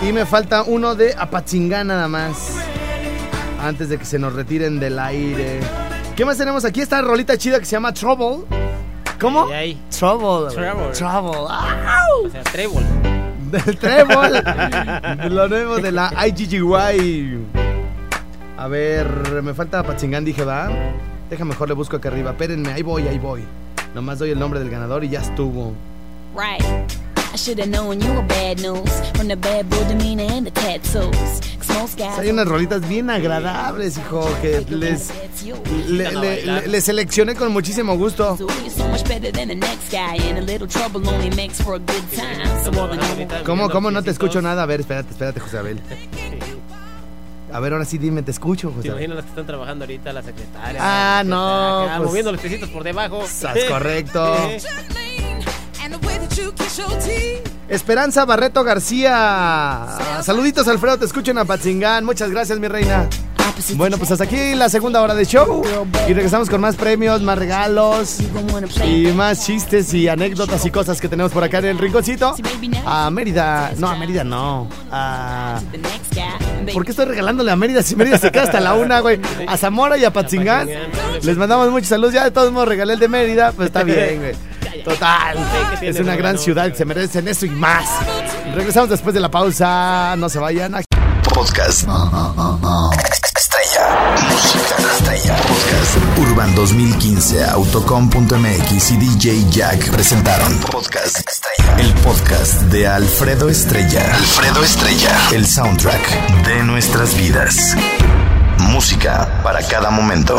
Y 0.00 0.12
me 0.12 0.24
falta 0.24 0.62
uno 0.62 0.94
de 0.94 1.12
Apatzingán 1.18 1.88
nada 1.88 2.06
más. 2.06 2.54
Antes 3.60 3.88
de 3.88 3.98
que 3.98 4.04
se 4.04 4.18
nos 4.18 4.32
retiren 4.32 4.78
del 4.78 4.98
aire. 4.98 5.60
¿Qué 6.14 6.24
más 6.24 6.38
tenemos 6.38 6.64
aquí? 6.64 6.80
Esta 6.80 7.02
rolita 7.02 7.36
chida 7.36 7.58
que 7.58 7.64
se 7.64 7.72
llama 7.72 7.92
Trouble. 7.92 8.44
¿Cómo? 9.20 9.46
Trouble. 9.90 10.54
Trouble. 10.54 10.92
Trouble. 10.92 11.48
¡Au! 11.50 12.26
o 12.26 12.30
sea, 12.30 12.44
trébol. 12.44 12.84
Del 13.50 13.78
trébol. 13.78 14.42
Lo 15.30 15.48
nuevo 15.48 15.78
de 15.78 15.90
la 15.90 16.12
IGGY. 16.28 17.38
A 18.56 18.68
ver, 18.68 19.42
me 19.42 19.54
falta 19.54 19.82
Pachingán, 19.82 20.24
dije, 20.24 20.44
va. 20.44 20.68
Deja 21.28 21.44
mejor 21.44 21.68
le 21.68 21.74
busco 21.74 21.96
acá 21.96 22.08
arriba. 22.08 22.30
Espérenme, 22.30 22.72
ahí 22.72 22.82
voy, 22.82 23.08
ahí 23.08 23.18
voy. 23.18 23.42
Nomás 23.94 24.18
doy 24.18 24.30
el 24.30 24.38
nombre 24.38 24.60
del 24.60 24.70
ganador 24.70 25.02
y 25.02 25.08
ya 25.08 25.20
estuvo. 25.20 25.72
Right. 26.36 26.97
I 27.38 27.40
should 27.40 27.60
have 27.60 27.68
known 27.70 28.00
you 28.00 28.12
were 28.12 28.26
bad 28.26 28.60
news 28.60 28.90
from 29.14 29.28
the 29.28 29.36
bad 29.36 29.70
boy 29.70 29.84
demeanor 29.86 30.24
and 30.28 30.44
the 30.44 30.50
tattoos. 30.50 31.14
'Cause 31.60 31.72
most 31.78 31.96
guys 31.96 32.18
Hay 32.18 32.30
unas 32.30 32.48
rolitas 32.48 32.86
bien 32.88 33.08
agradables, 33.10 33.96
hijo, 33.96 34.28
que 34.42 34.60
les, 34.68 35.08
le, 35.88 36.10
le- 36.10 36.42
le- 36.44 36.66
le 36.66 36.80
seleccioné 36.80 37.36
con 37.36 37.52
muchísimo 37.52 37.96
gusto. 37.96 38.36
¿Cómo, 43.44 43.70
cómo 43.70 43.90
no 43.90 44.02
te 44.02 44.10
escucho 44.10 44.42
nada? 44.42 44.62
A 44.62 44.66
ver, 44.66 44.80
espérate, 44.80 45.10
espérate, 45.12 45.40
José 45.40 45.58
Abel. 45.58 45.80
A 47.50 47.60
ver, 47.60 47.72
ahora 47.72 47.86
sí 47.86 47.96
dime, 47.96 48.22
te 48.22 48.30
escucho, 48.30 48.68
¿Te 48.68 48.74
José 48.74 48.90
Abel. 48.90 49.04
imaginas 49.04 49.16
las 49.16 49.24
que 49.24 49.30
están 49.30 49.46
trabajando 49.46 49.84
ahorita, 49.84 50.12
las 50.12 50.24
secretarias? 50.26 50.82
Ah, 50.86 51.22
las 51.24 51.26
no, 51.26 51.80
acá, 51.84 51.96
pues- 51.98 52.08
moviendo 52.10 52.32
los 52.32 52.40
pesitos 52.42 52.68
por 52.68 52.84
debajo. 52.84 53.22
Estás 53.24 53.56
correcto. 53.64 54.36
Esperanza 57.68 58.24
Barreto 58.24 58.64
García. 58.64 59.86
Saluditos, 60.22 60.66
Alfredo, 60.68 60.98
te 60.98 61.04
escucho 61.04 61.30
en 61.30 61.38
Apatzingán. 61.38 62.04
Muchas 62.04 62.30
gracias, 62.30 62.58
mi 62.58 62.68
reina. 62.68 63.08
Bueno, 63.74 63.98
pues 63.98 64.10
hasta 64.10 64.24
aquí 64.24 64.54
la 64.54 64.68
segunda 64.68 65.02
hora 65.02 65.14
de 65.14 65.26
show. 65.26 65.62
Y 66.06 66.14
regresamos 66.14 66.48
con 66.48 66.60
más 66.60 66.76
premios, 66.76 67.22
más 67.22 67.36
regalos 67.38 68.18
y 68.84 69.08
más 69.08 69.44
chistes 69.44 69.92
y 69.94 70.08
anécdotas 70.08 70.64
y 70.64 70.70
cosas 70.70 71.00
que 71.00 71.08
tenemos 71.08 71.32
por 71.32 71.42
acá 71.44 71.58
en 71.58 71.66
el 71.66 71.78
rinconcito. 71.78 72.34
A 72.86 73.10
Mérida. 73.10 73.72
No, 73.76 73.88
a 73.88 73.96
Mérida 73.96 74.24
no. 74.24 74.68
A. 74.90 75.60
¿Por 76.72 76.84
qué 76.84 76.90
estoy 76.92 77.06
regalándole 77.06 77.50
a 77.50 77.56
Mérida 77.56 77.82
si 77.82 77.96
Mérida 77.96 78.18
se 78.18 78.30
queda 78.30 78.44
hasta 78.44 78.60
la 78.60 78.74
una, 78.74 79.00
güey? 79.00 79.20
A 79.46 79.56
Zamora 79.56 79.98
y 79.98 80.04
a 80.04 80.12
Patzingán. 80.12 80.68
Les 81.22 81.36
mandamos 81.36 81.70
muchos 81.70 81.88
saludos. 81.88 82.14
Ya 82.14 82.24
de 82.24 82.30
todos 82.30 82.52
modos 82.52 82.68
regalé 82.68 82.94
el 82.94 83.00
de 83.00 83.08
Mérida. 83.08 83.52
Pues 83.52 83.66
está 83.66 83.82
bien, 83.82 84.20
güey. 84.20 84.57
Total. 84.88 85.36
Es 85.82 86.00
una 86.00 86.16
gran 86.16 86.38
ciudad. 86.38 86.72
Se 86.74 86.84
merecen 86.84 87.28
eso 87.28 87.46
y 87.46 87.50
más. 87.50 87.88
Regresamos 88.54 88.90
después 88.90 89.14
de 89.14 89.20
la 89.20 89.30
pausa. 89.30 90.14
No 90.16 90.28
se 90.28 90.38
vayan. 90.38 90.74
Podcast. 91.22 91.86
Estrella. 93.36 94.16
Música 94.30 94.76
estrella. 94.96 95.36
Podcast. 95.36 96.18
Urban 96.18 96.54
2015, 96.54 97.44
Autocom.mx 97.44 98.90
y 98.90 98.96
DJ 98.96 99.50
Jack 99.50 99.90
presentaron 99.90 100.58
Podcast 100.58 101.18
Estrella. 101.28 101.76
El 101.78 101.92
podcast 101.94 102.54
de 102.62 102.86
Alfredo 102.86 103.48
Estrella. 103.48 104.02
Alfredo 104.14 104.62
Estrella. 104.62 105.16
El 105.32 105.46
soundtrack 105.46 106.44
de 106.44 106.62
nuestras 106.64 107.14
vidas. 107.16 107.76
Música 108.58 109.40
para 109.42 109.62
cada 109.62 109.90
momento. 109.90 110.38